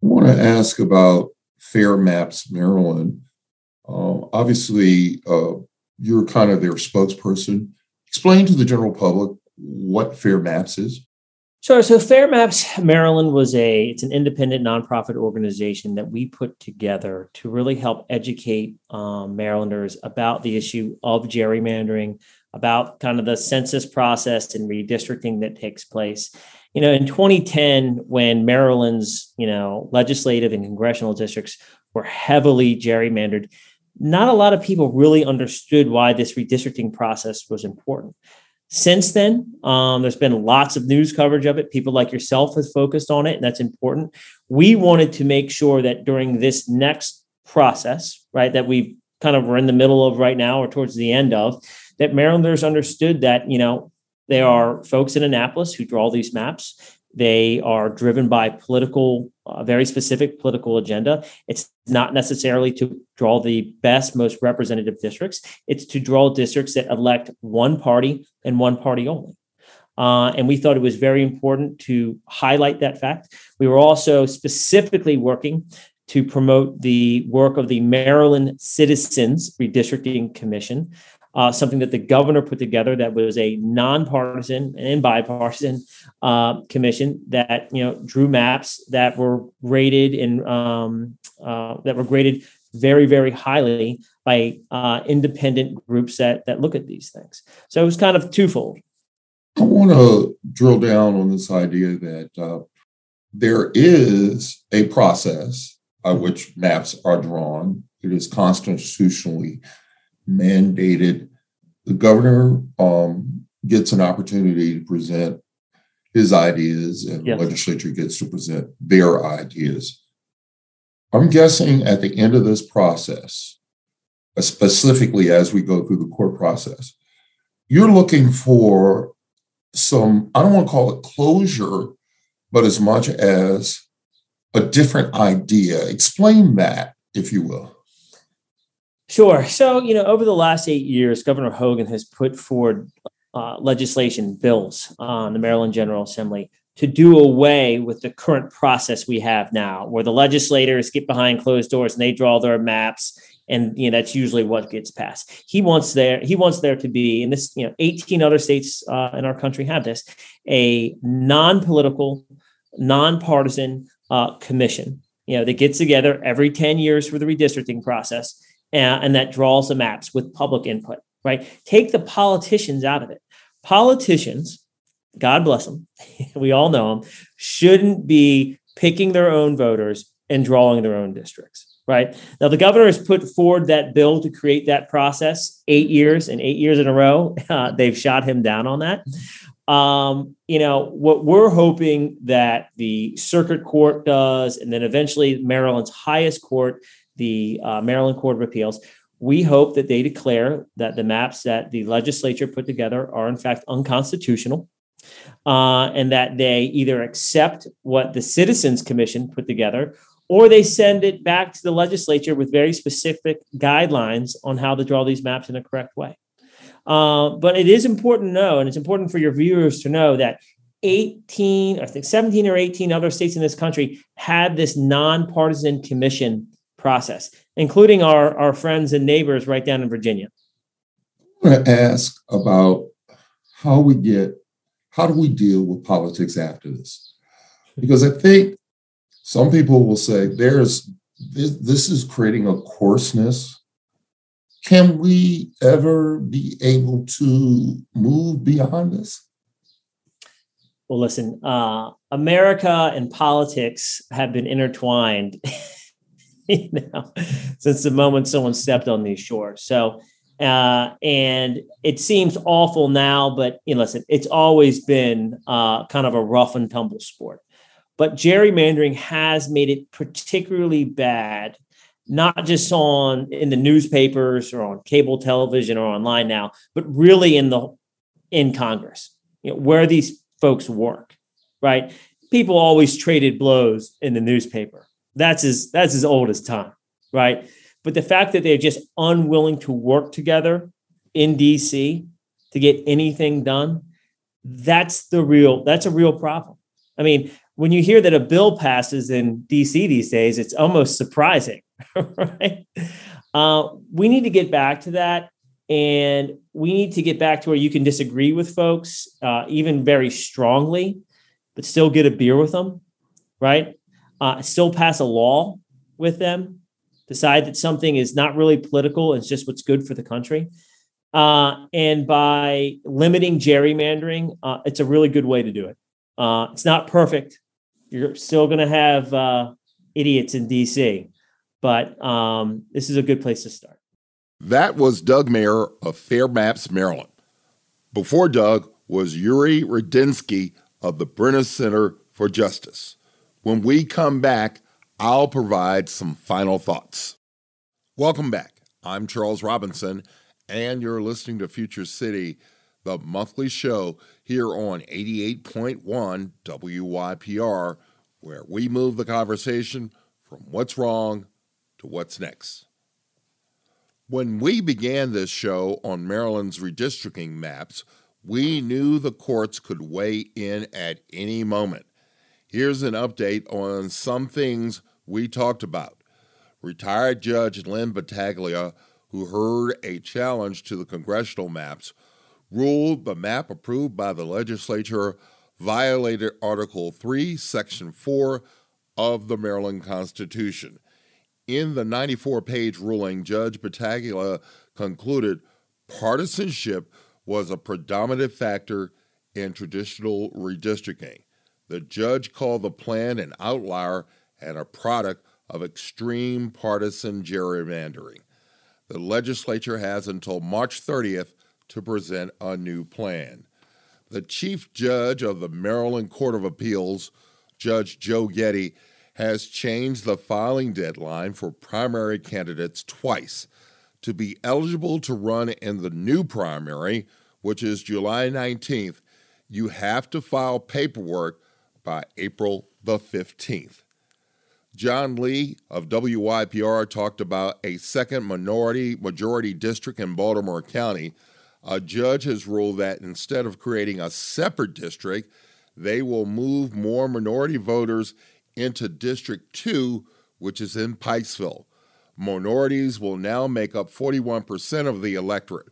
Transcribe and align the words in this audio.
I 0.03 0.07
want 0.07 0.27
to 0.27 0.43
ask 0.43 0.81
about 0.81 1.31
Fair 1.59 1.97
Maps 1.97 2.51
Maryland. 2.51 3.23
Uh, 3.89 4.27
obviously, 4.33 5.23
uh, 5.27 5.55
you're 5.99 6.27
kind 6.27 6.51
of 6.51 6.61
their 6.61 6.73
spokesperson. 6.73 7.71
Explain 8.09 8.47
to 8.47 8.55
the 8.55 8.65
general 8.65 8.93
public 8.93 9.39
what 9.57 10.17
Fair 10.17 10.39
Maps 10.39 10.79
is. 10.79 11.07
Sure. 11.65 11.83
So 11.83 11.99
Fair 11.99 12.29
Maps 12.29 12.79
Maryland 12.79 13.33
was 13.33 13.55
a 13.55 13.87
it's 13.87 14.03
an 14.03 14.13
independent 14.13 14.63
nonprofit 14.67 15.17
organization 15.17 15.95
that 15.95 16.11
we 16.11 16.27
put 16.27 16.61
together 16.61 17.31
to 17.33 17.49
really 17.49 17.75
help 17.75 18.05
educate 18.11 18.77
um, 18.91 19.35
Marylanders 19.35 19.97
about 20.03 20.43
the 20.43 20.59
issue 20.59 20.99
of 21.03 21.27
gerrymandering, 21.27 22.21
about 22.53 23.01
kind 23.01 23.19
of 23.19 23.25
the 23.25 23.39
census 23.39 23.87
process 23.87 24.55
and 24.55 24.69
redistricting 24.69 25.41
that 25.41 25.59
takes 25.59 25.87
place. 25.87 26.37
You 26.75 26.83
know, 26.83 26.93
in 26.93 27.07
2010, 27.07 28.05
when 28.09 28.45
Maryland's 28.45 29.33
you 29.39 29.47
know 29.47 29.89
legislative 29.91 30.53
and 30.53 30.65
congressional 30.65 31.15
districts 31.15 31.57
were 31.95 32.03
heavily 32.03 32.77
gerrymandered, 32.77 33.51
not 33.99 34.29
a 34.29 34.35
lot 34.35 34.53
of 34.53 34.63
people 34.63 34.93
really 34.93 35.25
understood 35.25 35.89
why 35.89 36.13
this 36.13 36.35
redistricting 36.35 36.93
process 36.93 37.49
was 37.49 37.65
important. 37.65 38.17
Since 38.75 39.13
then, 39.13 39.55
um, 39.63 40.03
there's 40.03 40.17
been 40.17 40.45
lots 40.45 40.75
of 40.75 40.87
news 40.87 41.13
coverage 41.13 41.47
of 41.47 41.59
it. 41.59 41.71
People 41.71 41.93
like 41.93 42.11
yourself 42.11 42.57
have 42.57 42.65
focused 42.73 43.09
on 43.09 43.25
it, 43.25 43.37
and 43.37 43.45
that's 43.45 43.61
important. 43.61 44.13
We 44.49 44.75
wanted 44.75 45.13
to 45.13 45.25
make 45.25 45.53
sure 45.53 45.81
that 45.81 46.05
during 46.05 46.41
this 46.41 46.69
next 46.69 47.25
process, 47.47 48.27
right, 48.33 48.53
that 48.53 48.67
we 48.67 48.97
kind 49.21 49.37
of 49.37 49.49
are 49.49 49.57
in 49.57 49.67
the 49.67 49.73
middle 49.73 50.05
of 50.05 50.19
right 50.19 50.37
now 50.37 50.61
or 50.61 50.67
towards 50.67 50.97
the 50.97 51.13
end 51.13 51.33
of, 51.33 51.65
that 52.01 52.17
Marylanders 52.17 52.65
understood 52.65 53.21
that, 53.21 53.49
you 53.49 53.59
know, 53.59 53.93
there 54.27 54.49
are 54.49 54.83
folks 54.83 55.15
in 55.15 55.23
Annapolis 55.23 55.73
who 55.73 55.85
draw 55.85 56.11
these 56.11 56.35
maps. 56.35 56.99
They 57.15 57.61
are 57.61 57.89
driven 57.89 58.29
by 58.29 58.49
political, 58.49 59.31
uh, 59.47 59.63
very 59.63 59.85
specific 59.85 60.41
political 60.41 60.79
agenda. 60.79 61.25
It's 61.47 61.71
not 61.87 62.13
necessarily 62.13 62.73
to 62.73 63.01
draw 63.17 63.41
the 63.41 63.73
best, 63.83 64.17
most 64.17 64.39
representative 64.43 64.99
districts. 64.99 65.43
It's 65.69 65.87
to 65.87 66.01
draw 66.01 66.35
districts 66.35 66.75
that 66.75 66.89
elect 66.89 67.31
one 67.41 67.79
party 67.79 68.27
and 68.45 68.59
one 68.59 68.77
party 68.77 69.09
only. 69.09 69.37
Uh, 69.97 70.33
and 70.37 70.49
we 70.49 70.57
thought 70.57 70.77
it 70.77 70.81
was 70.81 70.97
very 70.97 71.23
important 71.23 71.79
to 71.79 72.19
highlight 72.27 72.81
that 72.81 72.99
fact. 72.99 73.35
We 73.59 73.69
were 73.69 73.79
also 73.79 74.27
specifically 74.27 75.17
working 75.17 75.71
to 76.09 76.25
promote 76.25 76.81
the 76.83 77.27
work 77.29 77.57
of 77.57 77.69
the 77.69 77.81
Maryland 77.81 78.61
Citizens 78.61 79.57
Redistricting 79.57 80.35
Commission, 80.35 80.93
uh, 81.35 81.51
something 81.51 81.79
that 81.79 81.91
the 81.91 81.99
governor 81.99 82.43
put 82.43 82.59
together 82.59 82.95
that 82.97 83.15
was 83.15 83.39
a 83.39 83.57
nonpartisan 83.57 84.75
and 84.79 85.03
bipartisan 85.03 85.85
uh, 86.23 86.61
commission 86.69 87.21
that 87.29 87.69
you 87.73 87.83
know 87.83 87.95
drew 88.05 88.29
maps 88.29 88.85
that 88.91 89.17
were 89.17 89.45
rated 89.63 90.15
and 90.15 90.47
um, 90.47 91.17
uh, 91.45 91.81
that 91.85 91.97
were 91.97 92.05
graded 92.05 92.45
very 92.75 93.07
very 93.07 93.31
highly 93.31 94.01
by 94.25 94.59
uh, 94.71 95.01
independent 95.07 95.85
groups 95.87 96.17
that 96.17 96.47
that 96.47 96.61
look 96.61 96.75
at 96.75 96.87
these 96.87 97.11
things. 97.11 97.43
So 97.69 97.83
it 97.83 97.85
was 97.85 97.97
kind 97.97 98.17
of 98.17 98.31
twofold. 98.31 98.79
I 99.57 99.63
want 99.63 99.91
to 99.91 100.37
drill 100.53 100.81
down 100.81 101.15
on 101.15 101.31
this 101.31 101.51
idea 101.51 101.97
that 101.99 102.31
uh, 102.39 102.65
there 103.33 103.71
is 103.75 104.65
a 104.73 104.89
process 104.89 105.79
by 106.03 106.13
which 106.13 106.57
maps 106.57 106.97
are 107.05 107.21
drawn. 107.21 107.85
It 108.03 108.13
is 108.13 108.27
constitutionally 108.27 109.61
mandated. 110.29 111.29
The 111.85 111.95
governor 111.95 112.63
um, 112.79 113.47
gets 113.67 113.93
an 113.93 114.01
opportunity 114.01 114.79
to 114.79 114.85
present 114.85 115.41
his 116.13 116.33
ideas, 116.33 117.05
and 117.07 117.27
yes. 117.27 117.39
the 117.39 117.45
legislature 117.45 117.91
gets 117.91 118.19
to 118.19 118.27
present 118.27 118.71
their 118.81 119.25
ideas. 119.25 120.03
I'm 121.13 121.29
guessing 121.29 121.83
at 121.83 122.01
the 122.01 122.17
end 122.19 122.35
of 122.35 122.45
this 122.45 122.63
process, 122.63 123.59
specifically 124.41 125.31
as 125.31 125.53
we 125.53 125.63
go 125.63 125.85
through 125.85 125.99
the 125.99 126.09
court 126.09 126.37
process, 126.37 126.95
you're 127.69 127.91
looking 127.91 128.31
for 128.31 129.13
some, 129.75 130.31
I 130.35 130.43
don't 130.43 130.53
want 130.53 130.67
to 130.67 130.71
call 130.71 130.93
it 130.93 131.03
closure, 131.03 131.89
but 132.53 132.65
as 132.65 132.81
much 132.81 133.09
as 133.09 133.81
a 134.55 134.61
different 134.61 135.15
idea. 135.15 135.87
Explain 135.87 136.57
that, 136.57 136.95
if 137.15 137.33
you 137.33 137.43
will. 137.43 137.77
Sure. 139.09 139.45
So, 139.45 139.83
you 139.83 139.95
know, 139.95 140.05
over 140.05 140.25
the 140.25 140.35
last 140.35 140.69
eight 140.69 140.87
years, 140.87 141.23
Governor 141.23 141.51
Hogan 141.51 141.87
has 141.87 142.05
put 142.05 142.37
forward 142.37 142.91
uh, 143.35 143.59
legislation 143.59 144.35
bills 144.35 144.95
on 144.99 145.33
the 145.33 145.39
Maryland 145.39 145.73
General 145.73 146.05
Assembly 146.05 146.51
to 146.77 146.87
do 146.87 147.19
away 147.19 147.79
with 147.79 148.01
the 148.01 148.11
current 148.11 148.51
process 148.51 149.07
we 149.07 149.21
have 149.21 149.53
now, 149.53 149.87
where 149.87 150.03
the 150.03 150.13
legislators 150.13 150.91
get 150.91 151.07
behind 151.07 151.43
closed 151.43 151.71
doors 151.71 151.93
and 151.93 152.01
they 152.01 152.13
draw 152.13 152.41
their 152.41 152.59
maps, 152.59 153.19
and 153.49 153.79
you 153.79 153.91
know 153.91 153.99
that's 153.99 154.15
usually 154.15 154.45
what 154.45 154.71
gets 154.71 154.91
passed. 154.91 155.31
He 155.47 155.61
wants 155.61 155.93
there 155.93 156.21
he 156.21 156.37
wants 156.37 156.61
there 156.61 156.77
to 156.77 156.89
be, 156.89 157.23
and 157.23 157.33
this 157.33 157.53
you 157.57 157.67
know 157.67 157.75
18 157.79 158.23
other 158.23 158.39
states 158.39 158.83
uh, 158.89 159.11
in 159.15 159.25
our 159.25 159.39
country 159.39 159.65
have 159.67 159.85
this, 159.85 160.05
a 160.49 160.95
non-political, 161.03 162.27
non-partisan 162.77 163.87
uh, 164.11 164.37
commission, 164.39 165.03
you 165.27 165.39
know, 165.39 165.45
that 165.45 165.55
gets 165.55 165.79
together 165.79 166.23
every 166.25 166.51
10 166.51 166.79
years 166.79 167.09
for 167.09 167.19
the 167.19 167.27
redistricting 167.27 167.83
process 167.83 168.43
and, 168.73 169.05
and 169.05 169.15
that 169.15 169.33
draws 169.33 169.69
the 169.69 169.75
maps 169.75 170.13
with 170.15 170.35
public 170.35 170.67
input, 170.67 170.99
right? 171.25 171.47
Take 171.65 171.93
the 171.93 171.99
politicians 171.99 172.85
out 172.85 173.03
of 173.03 173.11
it. 173.11 173.21
Politicians, 173.63 174.63
God 175.19 175.45
bless 175.45 175.65
them, 175.65 175.87
we 176.35 176.53
all 176.53 176.69
know 176.69 177.01
them, 177.01 177.11
shouldn't 177.37 178.07
be 178.07 178.59
picking 178.77 179.13
their 179.13 179.31
own 179.31 179.57
voters 179.57 180.11
and 180.29 180.45
drawing 180.45 180.83
their 180.83 180.97
own 180.97 181.15
districts 181.15 181.74
right 181.87 182.17
now 182.41 182.49
the 182.49 182.57
governor 182.57 182.87
has 182.87 182.99
put 182.99 183.29
forward 183.35 183.67
that 183.67 183.95
bill 183.95 184.21
to 184.21 184.31
create 184.31 184.67
that 184.67 184.89
process 184.89 185.63
eight 185.69 185.89
years 185.91 186.29
and 186.29 186.41
eight 186.41 186.57
years 186.57 186.79
in 186.79 186.87
a 186.87 186.93
row 186.93 187.35
uh, 187.51 187.71
they've 187.73 187.97
shot 187.99 188.25
him 188.25 188.43
down 188.43 188.67
on 188.67 188.79
that 188.81 189.05
um, 189.67 190.37
you 190.47 190.59
know, 190.59 190.91
what 190.91 191.25
we're 191.25 191.49
hoping 191.49 192.19
that 192.25 192.69
the 192.77 193.17
circuit 193.17 193.65
court 193.65 194.05
does, 194.05 194.59
and 194.59 194.73
then 194.73 194.83
eventually 194.83 195.43
Maryland's 195.43 195.91
highest 195.91 196.43
court, 196.43 196.83
the 197.17 197.61
uh, 197.63 197.81
Maryland 197.81 198.19
Court 198.19 198.37
of 198.37 198.43
Appeals, 198.43 198.85
we 199.21 199.43
hope 199.43 199.75
that 199.77 199.89
they 199.89 200.03
declare 200.03 200.67
that 200.77 200.97
the 200.97 201.05
maps 201.05 201.45
that 201.45 201.71
the 201.71 201.85
legislature 201.85 202.47
put 202.47 202.67
together 202.67 203.13
are 203.15 203.29
in 203.29 203.37
fact 203.37 203.65
unconstitutional. 203.69 204.69
Uh, 205.45 205.91
and 205.91 206.11
that 206.13 206.39
they 206.39 206.63
either 206.63 207.03
accept 207.03 207.67
what 207.83 208.15
the 208.15 208.23
Citizens 208.23 208.81
Commission 208.81 209.31
put 209.31 209.47
together 209.47 209.95
or 210.29 210.49
they 210.49 210.63
send 210.63 211.05
it 211.05 211.23
back 211.23 211.53
to 211.53 211.63
the 211.63 211.71
legislature 211.71 212.35
with 212.35 212.51
very 212.51 212.73
specific 212.73 213.39
guidelines 213.57 214.37
on 214.43 214.59
how 214.59 214.75
to 214.75 214.85
draw 214.85 215.05
these 215.05 215.23
maps 215.23 215.49
in 215.49 215.57
a 215.57 215.63
correct 215.63 215.97
way. 215.97 216.17
Uh, 216.87 217.31
but 217.31 217.57
it 217.57 217.69
is 217.69 217.85
important 217.85 218.31
to 218.31 218.35
know, 218.35 218.59
and 218.59 218.69
it's 218.69 218.77
important 218.77 219.11
for 219.11 219.19
your 219.19 219.33
viewers 219.33 219.81
to 219.81 219.89
know 219.89 220.17
that 220.17 220.41
18, 220.83 221.81
I 221.81 221.87
think 221.87 222.05
17 222.05 222.47
or 222.47 222.57
18 222.57 222.93
other 222.93 223.11
states 223.11 223.37
in 223.37 223.43
this 223.43 223.55
country 223.55 224.05
had 224.17 224.57
this 224.57 224.77
nonpartisan 224.77 225.83
commission 225.83 226.49
process, 226.77 227.31
including 227.57 228.03
our, 228.03 228.37
our 228.37 228.53
friends 228.53 228.93
and 228.93 229.07
neighbors 229.07 229.47
right 229.47 229.65
down 229.65 229.83
in 229.83 229.89
Virginia. 229.89 230.29
I 231.43 231.49
want 231.49 231.65
to 231.65 231.73
ask 231.73 232.23
about 232.29 232.89
how 233.55 233.81
we 233.81 233.95
get, 233.95 234.35
how 234.91 235.07
do 235.07 235.15
we 235.15 235.29
deal 235.29 235.65
with 235.65 235.85
politics 235.85 236.37
after 236.37 236.71
this? 236.71 237.15
Because 237.79 238.05
I 238.05 238.11
think 238.11 238.59
some 239.27 239.51
people 239.51 239.87
will 239.87 239.97
say 239.97 240.27
there's 240.27 240.91
this, 241.33 241.57
this 241.57 241.89
is 241.89 242.05
creating 242.05 242.47
a 242.47 242.61
coarseness 242.61 243.59
can 244.65 244.99
we 244.99 245.53
ever 245.63 246.19
be 246.19 246.57
able 246.63 247.05
to 247.05 247.77
move 247.95 248.45
beyond 248.45 248.95
this? 248.95 249.29
Well, 250.89 250.99
listen, 251.01 251.41
uh, 251.45 251.91
America 252.11 252.91
and 252.95 253.11
politics 253.11 254.03
have 254.11 254.33
been 254.33 254.47
intertwined, 254.47 255.43
you 256.49 256.71
know, 256.73 257.13
since 257.59 257.83
the 257.83 257.91
moment 257.91 258.29
someone 258.29 258.55
stepped 258.55 258.89
on 258.89 259.03
these 259.03 259.21
shores. 259.21 259.63
So, 259.63 260.01
uh, 260.41 260.95
and 261.03 261.61
it 261.83 262.01
seems 262.01 262.39
awful 262.45 262.89
now, 262.89 263.35
but 263.37 263.61
you 263.67 263.75
know, 263.75 263.83
listen, 263.83 264.05
it's 264.09 264.27
always 264.27 264.85
been 264.85 265.41
uh, 265.47 265.87
kind 265.87 266.07
of 266.07 266.15
a 266.15 266.23
rough 266.23 266.55
and 266.55 266.71
tumble 266.71 267.01
sport. 267.01 267.41
But 267.97 268.15
gerrymandering 268.15 268.97
has 268.97 269.49
made 269.49 269.71
it 269.71 269.91
particularly 269.93 270.85
bad 270.85 271.57
not 272.07 272.45
just 272.45 272.71
on 272.73 273.33
in 273.33 273.51
the 273.51 273.57
newspapers 273.57 274.53
or 274.53 274.63
on 274.63 274.83
cable 274.85 275.19
television 275.19 275.79
or 275.79 275.87
online 275.87 276.29
now, 276.29 276.53
but 276.75 276.85
really 276.87 277.37
in 277.37 277.51
the 277.51 277.75
in 278.31 278.53
Congress, 278.53 279.15
you 279.43 279.51
know, 279.51 279.57
where 279.57 279.87
these 279.87 280.23
folks 280.41 280.69
work, 280.69 281.17
right? 281.63 281.93
People 282.31 282.59
always 282.59 282.97
traded 282.97 283.39
blows 283.39 283.97
in 284.03 284.13
the 284.13 284.21
newspaper. 284.21 284.87
That's 285.15 285.45
as 285.45 285.71
that's 285.71 285.95
as 285.95 286.05
old 286.05 286.29
as 286.31 286.43
time, 286.43 286.73
right? 287.13 287.49
But 287.83 287.95
the 287.95 288.03
fact 288.03 288.33
that 288.33 288.43
they're 288.43 288.59
just 288.59 288.81
unwilling 288.97 289.59
to 289.61 289.73
work 289.73 290.13
together 290.13 290.71
in 291.13 291.37
DC 291.37 292.07
to 292.53 292.61
get 292.61 292.83
anything 292.87 293.45
done, 293.45 293.83
that's 294.45 295.09
the 295.09 295.23
real 295.23 295.65
that's 295.65 295.87
a 295.87 295.91
real 295.91 296.19
problem. 296.19 296.59
I 296.99 297.03
mean, 297.03 297.31
when 297.57 297.73
you 297.73 297.83
hear 297.83 298.01
that 298.01 298.15
a 298.15 298.21
bill 298.21 298.59
passes 298.59 299.11
in 299.11 299.45
DC 299.49 299.73
these 299.73 300.11
days, 300.11 300.39
it's 300.39 300.55
almost 300.55 300.97
surprising, 300.97 301.63
right? 301.97 302.67
Uh, 303.33 303.69
we 303.93 304.09
need 304.09 304.25
to 304.25 304.31
get 304.31 304.51
back 304.51 304.81
to 304.83 304.93
that. 304.93 305.31
And 305.69 306.39
we 306.53 306.75
need 306.75 306.93
to 306.93 307.03
get 307.03 307.19
back 307.19 307.41
to 307.43 307.51
where 307.51 307.59
you 307.59 307.71
can 307.71 307.85
disagree 307.85 308.33
with 308.33 308.55
folks, 308.55 309.09
uh, 309.23 309.45
even 309.49 309.83
very 309.83 310.11
strongly, 310.11 311.01
but 311.55 311.65
still 311.65 311.89
get 311.89 312.05
a 312.05 312.11
beer 312.11 312.37
with 312.37 312.53
them, 312.53 312.83
right? 313.41 313.79
Uh, 314.21 314.43
still 314.43 314.73
pass 314.73 315.01
a 315.01 315.05
law 315.05 315.57
with 315.97 316.19
them, 316.19 316.61
decide 317.09 317.47
that 317.47 317.57
something 317.57 317.97
is 317.97 318.15
not 318.15 318.37
really 318.37 318.59
political, 318.59 319.15
it's 319.15 319.29
just 319.29 319.47
what's 319.47 319.63
good 319.63 319.87
for 319.87 319.95
the 319.95 320.03
country. 320.03 320.51
Uh, 321.15 321.67
and 321.73 322.07
by 322.07 322.77
limiting 322.85 323.39
gerrymandering, 323.39 324.37
uh, 324.43 324.59
it's 324.67 324.81
a 324.81 324.85
really 324.85 325.09
good 325.09 325.25
way 325.25 325.43
to 325.43 325.53
do 325.53 325.69
it. 325.69 325.79
Uh, 326.19 326.49
it's 326.53 326.65
not 326.65 326.89
perfect. 326.89 327.39
You're 327.89 328.15
still 328.15 328.47
going 328.47 328.59
to 328.59 328.69
have 328.69 329.13
uh, 329.15 329.53
idiots 329.95 330.35
in 330.35 330.49
DC, 330.49 331.11
but 331.63 332.03
um, 332.05 332.65
this 332.73 332.91
is 332.91 332.97
a 332.97 333.03
good 333.03 333.23
place 333.23 333.43
to 333.45 333.51
start. 333.51 333.79
That 334.41 334.77
was 334.77 335.01
Doug 335.01 335.31
Mayer 335.31 335.67
of 335.83 335.97
Fair 335.97 336.29
Maps, 336.29 336.71
Maryland. 336.71 337.09
Before 337.93 338.29
Doug 338.29 338.71
was 338.89 339.17
Yuri 339.17 339.63
Rudensky 339.63 340.53
of 340.83 340.99
the 340.99 341.07
Brennan 341.07 341.45
Center 341.45 341.95
for 342.13 342.29
Justice. 342.29 342.97
When 343.43 343.63
we 343.63 343.85
come 343.85 344.21
back, 344.21 344.61
I'll 344.99 345.29
provide 345.29 345.89
some 345.89 346.15
final 346.15 346.59
thoughts. 346.59 347.17
Welcome 347.97 348.31
back. 348.31 348.53
I'm 348.83 349.07
Charles 349.07 349.43
Robinson, 349.43 350.03
and 350.49 350.83
you're 350.83 351.01
listening 351.01 351.39
to 351.39 351.49
Future 351.49 351.85
City, 351.85 352.39
the 352.85 352.99
monthly 352.99 353.49
show 353.49 353.99
here 354.23 354.49
on 354.49 354.81
88.1 354.83 356.31
WYPR, 356.45 357.77
where 358.21 358.43
we 358.49 358.69
move 358.69 358.97
the 358.97 359.05
conversation 359.05 359.91
from 360.23 360.41
what's 360.51 360.79
wrong 360.79 361.27
to 361.79 361.87
what's 361.87 362.21
next. 362.21 362.67
When 364.09 364.39
we 364.39 364.61
began 364.61 365.13
this 365.13 365.31
show 365.31 365.81
on 365.83 366.07
Maryland's 366.07 366.59
redistricting 366.59 367.31
maps, 367.31 367.85
we 368.23 368.61
knew 368.61 368.99
the 368.99 369.13
courts 369.13 369.59
could 369.59 369.83
weigh 369.83 370.27
in 370.37 370.67
at 370.73 371.01
any 371.13 371.43
moment. 371.43 371.87
Here's 372.47 372.83
an 372.83 372.95
update 372.95 373.51
on 373.53 373.89
some 373.91 374.29
things 374.29 374.83
we 375.07 375.27
talked 375.27 375.63
about. 375.63 375.99
Retired 376.63 377.21
Judge 377.21 377.67
Lynn 377.67 377.93
Battaglia, 377.93 378.73
who 379.09 379.27
heard 379.27 379.77
a 379.83 379.99
challenge 379.99 380.63
to 380.65 380.77
the 380.77 380.85
congressional 380.85 381.49
maps, 381.49 381.93
ruled 382.51 383.05
the 383.05 383.15
map 383.15 383.51
approved 383.51 383.97
by 383.97 384.13
the 384.13 384.25
legislature 384.25 385.17
violated 385.59 386.33
Article 386.43 386.91
3, 386.93 387.37
Section 387.37 387.93
4 387.93 388.43
of 388.97 389.29
the 389.29 389.37
Maryland 389.37 389.83
Constitution. 389.83 390.79
In 391.47 391.75
the 391.75 391.85
94 391.85 392.43
page 392.43 392.79
ruling, 392.79 393.25
Judge 393.25 393.61
Battaglia 393.61 394.41
concluded 394.75 395.41
partisanship 395.89 396.93
was 397.27 397.51
a 397.51 397.57
predominant 397.57 398.33
factor 398.33 398.93
in 399.35 399.53
traditional 399.53 400.31
redistricting. 400.31 401.23
The 401.69 401.81
judge 401.81 402.33
called 402.33 402.63
the 402.63 402.71
plan 402.71 403.19
an 403.19 403.35
outlier 403.41 404.07
and 404.41 404.57
a 404.57 404.65
product 404.65 405.25
of 405.49 405.63
extreme 405.63 406.51
partisan 406.51 407.23
gerrymandering. 407.23 408.21
The 408.89 408.99
legislature 408.99 409.79
has 409.79 410.09
until 410.09 410.41
March 410.41 410.85
30th 410.85 411.33
to 411.69 411.83
present 411.83 412.31
a 412.41 412.57
new 412.57 412.85
plan. 412.85 413.47
The 414.11 414.23
chief 414.23 414.73
judge 414.73 415.23
of 415.23 415.41
the 415.41 415.49
Maryland 415.49 416.11
Court 416.11 416.35
of 416.35 416.45
Appeals, 416.45 417.11
Judge 417.59 417.99
Joe 417.99 418.29
Getty, 418.29 418.75
has 419.15 419.47
changed 419.47 420.05
the 420.05 420.17
filing 420.17 420.73
deadline 420.73 421.33
for 421.33 421.51
primary 421.51 422.19
candidates 422.19 422.83
twice. 422.83 423.47
To 424.03 424.13
be 424.13 424.37
eligible 424.45 425.01
to 425.01 425.15
run 425.15 425.49
in 425.49 425.83
the 425.83 425.91
new 425.91 426.25
primary, 426.25 427.07
which 427.41 427.63
is 427.63 427.83
July 427.83 428.29
19th, 428.29 429.01
you 429.49 429.69
have 429.69 430.11
to 430.11 430.21
file 430.21 430.59
paperwork 430.59 431.41
by 431.83 432.05
April 432.17 432.69
the 432.83 432.99
15th. 432.99 433.83
John 434.75 435.15
Lee 435.15 435.57
of 435.71 435.89
WYPR 435.89 436.91
talked 436.91 437.21
about 437.21 437.61
a 437.63 437.77
second 437.77 438.25
minority 438.25 438.97
majority 438.97 439.55
district 439.55 440.01
in 440.01 440.15
Baltimore 440.15 440.63
County. 440.63 441.13
A 441.67 441.81
judge 441.81 442.25
has 442.25 442.47
ruled 442.47 442.77
that 442.79 443.01
instead 443.01 443.47
of 443.47 443.59
creating 443.59 443.99
a 443.99 444.11
separate 444.11 444.75
district, 444.75 445.33
they 445.77 446.03
will 446.03 446.27
move 446.27 446.75
more 446.75 447.09
minority 447.09 447.57
voters 447.57 448.15
into 448.55 448.89
District 448.89 449.53
2, 449.55 450.05
which 450.39 450.61
is 450.61 450.77
in 450.77 450.97
Pikesville. 450.97 451.65
Minorities 452.17 453.01
will 453.01 453.17
now 453.17 453.47
make 453.47 453.75
up 453.75 453.91
41% 453.91 454.87
of 454.87 455.03
the 455.03 455.15
electorate. 455.15 455.69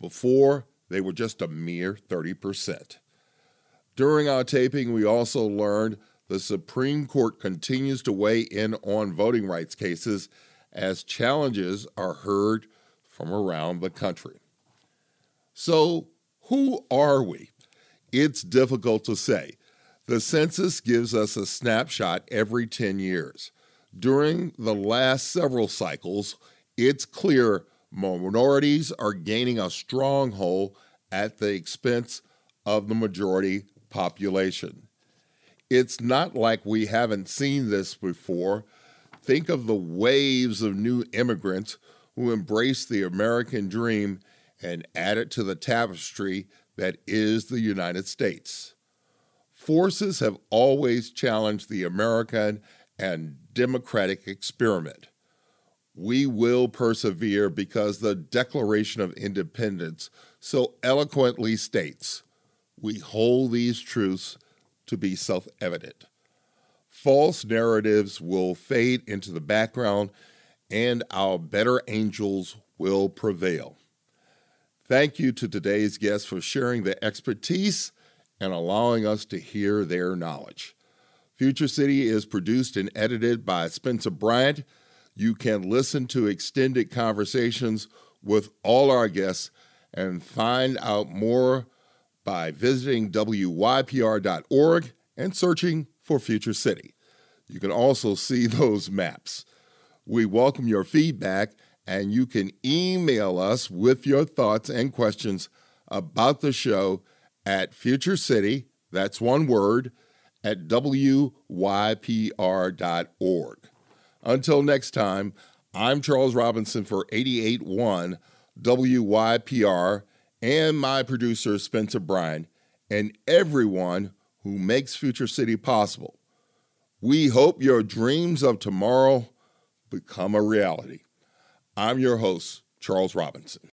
Before, 0.00 0.66
they 0.88 1.00
were 1.00 1.12
just 1.12 1.40
a 1.40 1.48
mere 1.48 1.94
30%. 1.94 2.98
During 3.94 4.28
our 4.28 4.44
taping, 4.44 4.92
we 4.92 5.04
also 5.04 5.46
learned 5.46 5.96
the 6.28 6.40
Supreme 6.40 7.06
Court 7.06 7.40
continues 7.40 8.02
to 8.02 8.12
weigh 8.12 8.40
in 8.40 8.74
on 8.82 9.14
voting 9.14 9.46
rights 9.46 9.74
cases 9.74 10.28
as 10.72 11.04
challenges 11.04 11.86
are 11.96 12.14
heard 12.14 12.66
from 13.04 13.32
around 13.32 13.80
the 13.80 13.90
country. 13.90 14.40
So, 15.58 16.08
who 16.48 16.84
are 16.90 17.22
we? 17.22 17.48
It's 18.12 18.42
difficult 18.42 19.04
to 19.04 19.16
say. 19.16 19.52
The 20.04 20.20
census 20.20 20.80
gives 20.80 21.14
us 21.14 21.34
a 21.34 21.46
snapshot 21.46 22.28
every 22.30 22.66
10 22.66 22.98
years. 22.98 23.52
During 23.98 24.52
the 24.58 24.74
last 24.74 25.32
several 25.32 25.66
cycles, 25.66 26.36
it's 26.76 27.06
clear 27.06 27.64
minorities 27.90 28.92
are 28.92 29.14
gaining 29.14 29.58
a 29.58 29.70
stronghold 29.70 30.76
at 31.10 31.38
the 31.38 31.54
expense 31.54 32.20
of 32.66 32.88
the 32.88 32.94
majority 32.94 33.64
population. 33.88 34.88
It's 35.70 36.02
not 36.02 36.36
like 36.36 36.66
we 36.66 36.84
haven't 36.84 37.30
seen 37.30 37.70
this 37.70 37.94
before. 37.94 38.66
Think 39.22 39.48
of 39.48 39.66
the 39.66 39.74
waves 39.74 40.60
of 40.60 40.76
new 40.76 41.02
immigrants 41.14 41.78
who 42.14 42.30
embrace 42.30 42.84
the 42.84 43.04
American 43.04 43.70
dream 43.70 44.20
and 44.62 44.86
add 44.94 45.18
it 45.18 45.30
to 45.32 45.42
the 45.42 45.54
tapestry 45.54 46.46
that 46.76 46.98
is 47.06 47.46
the 47.46 47.60
United 47.60 48.06
States 48.06 48.76
forces 49.66 50.20
have 50.20 50.38
always 50.48 51.10
challenged 51.10 51.68
the 51.68 51.82
American 51.82 52.62
and 53.00 53.36
democratic 53.52 54.28
experiment. 54.28 55.08
We 55.92 56.24
will 56.24 56.68
persevere 56.68 57.50
because 57.50 57.98
the 57.98 58.14
Declaration 58.14 59.00
of 59.00 59.12
Independence 59.14 60.08
so 60.38 60.74
eloquently 60.84 61.56
states 61.56 62.22
we 62.80 63.00
hold 63.00 63.50
these 63.50 63.80
truths 63.80 64.38
to 64.86 64.96
be 64.96 65.16
self 65.16 65.48
evident. 65.60 66.04
False 66.86 67.44
narratives 67.44 68.20
will 68.20 68.54
fade 68.54 69.02
into 69.08 69.32
the 69.32 69.40
background 69.40 70.10
and 70.70 71.02
our 71.10 71.38
better 71.38 71.82
angels 71.88 72.56
will 72.78 73.08
prevail. 73.08 73.76
Thank 74.88 75.18
you 75.18 75.32
to 75.32 75.48
today's 75.48 75.98
guests 75.98 76.28
for 76.28 76.40
sharing 76.40 76.84
their 76.84 77.04
expertise 77.04 77.90
and 78.40 78.52
allowing 78.52 79.04
us 79.04 79.24
to 79.24 79.40
hear 79.40 79.84
their 79.84 80.14
knowledge. 80.14 80.76
Future 81.34 81.66
City 81.66 82.06
is 82.06 82.24
produced 82.24 82.76
and 82.76 82.88
edited 82.94 83.44
by 83.44 83.66
Spencer 83.66 84.10
Bryant. 84.10 84.62
You 85.16 85.34
can 85.34 85.68
listen 85.68 86.06
to 86.08 86.28
extended 86.28 86.92
conversations 86.92 87.88
with 88.22 88.50
all 88.62 88.92
our 88.92 89.08
guests 89.08 89.50
and 89.92 90.22
find 90.22 90.78
out 90.80 91.08
more 91.08 91.66
by 92.22 92.52
visiting 92.52 93.10
wypr.org 93.10 94.92
and 95.16 95.36
searching 95.36 95.88
for 96.00 96.20
Future 96.20 96.54
City. 96.54 96.94
You 97.48 97.58
can 97.58 97.72
also 97.72 98.14
see 98.14 98.46
those 98.46 98.88
maps. 98.88 99.44
We 100.04 100.26
welcome 100.26 100.68
your 100.68 100.84
feedback, 100.84 101.54
and 101.86 102.12
you 102.12 102.26
can 102.26 102.50
email 102.64 103.38
us 103.38 103.70
with 103.70 104.06
your 104.06 104.24
thoughts 104.24 104.68
and 104.68 104.92
questions 104.92 105.48
about 105.88 106.40
the 106.40 106.52
show 106.52 107.02
at 107.44 107.74
Future 107.74 108.16
City, 108.16 108.66
that's 108.90 109.20
one 109.20 109.46
word, 109.46 109.92
at 110.42 110.66
wypr.org. 110.66 111.18
Until 114.22 114.62
next 114.62 114.90
time, 114.92 115.32
I'm 115.72 116.00
Charles 116.00 116.34
Robinson 116.34 116.84
for 116.84 117.06
881 117.12 118.18
WYPR 118.60 120.02
and 120.42 120.78
my 120.78 121.02
producer, 121.02 121.58
Spencer 121.58 122.00
Bryan, 122.00 122.46
and 122.90 123.16
everyone 123.26 124.12
who 124.42 124.58
makes 124.58 124.96
Future 124.96 125.26
City 125.26 125.56
possible. 125.56 126.18
We 127.00 127.28
hope 127.28 127.62
your 127.62 127.82
dreams 127.82 128.42
of 128.42 128.58
tomorrow 128.58 129.28
become 129.90 130.34
a 130.34 130.42
reality. 130.42 131.00
I'm 131.78 131.98
your 131.98 132.16
host, 132.16 132.62
Charles 132.80 133.14
Robinson. 133.14 133.60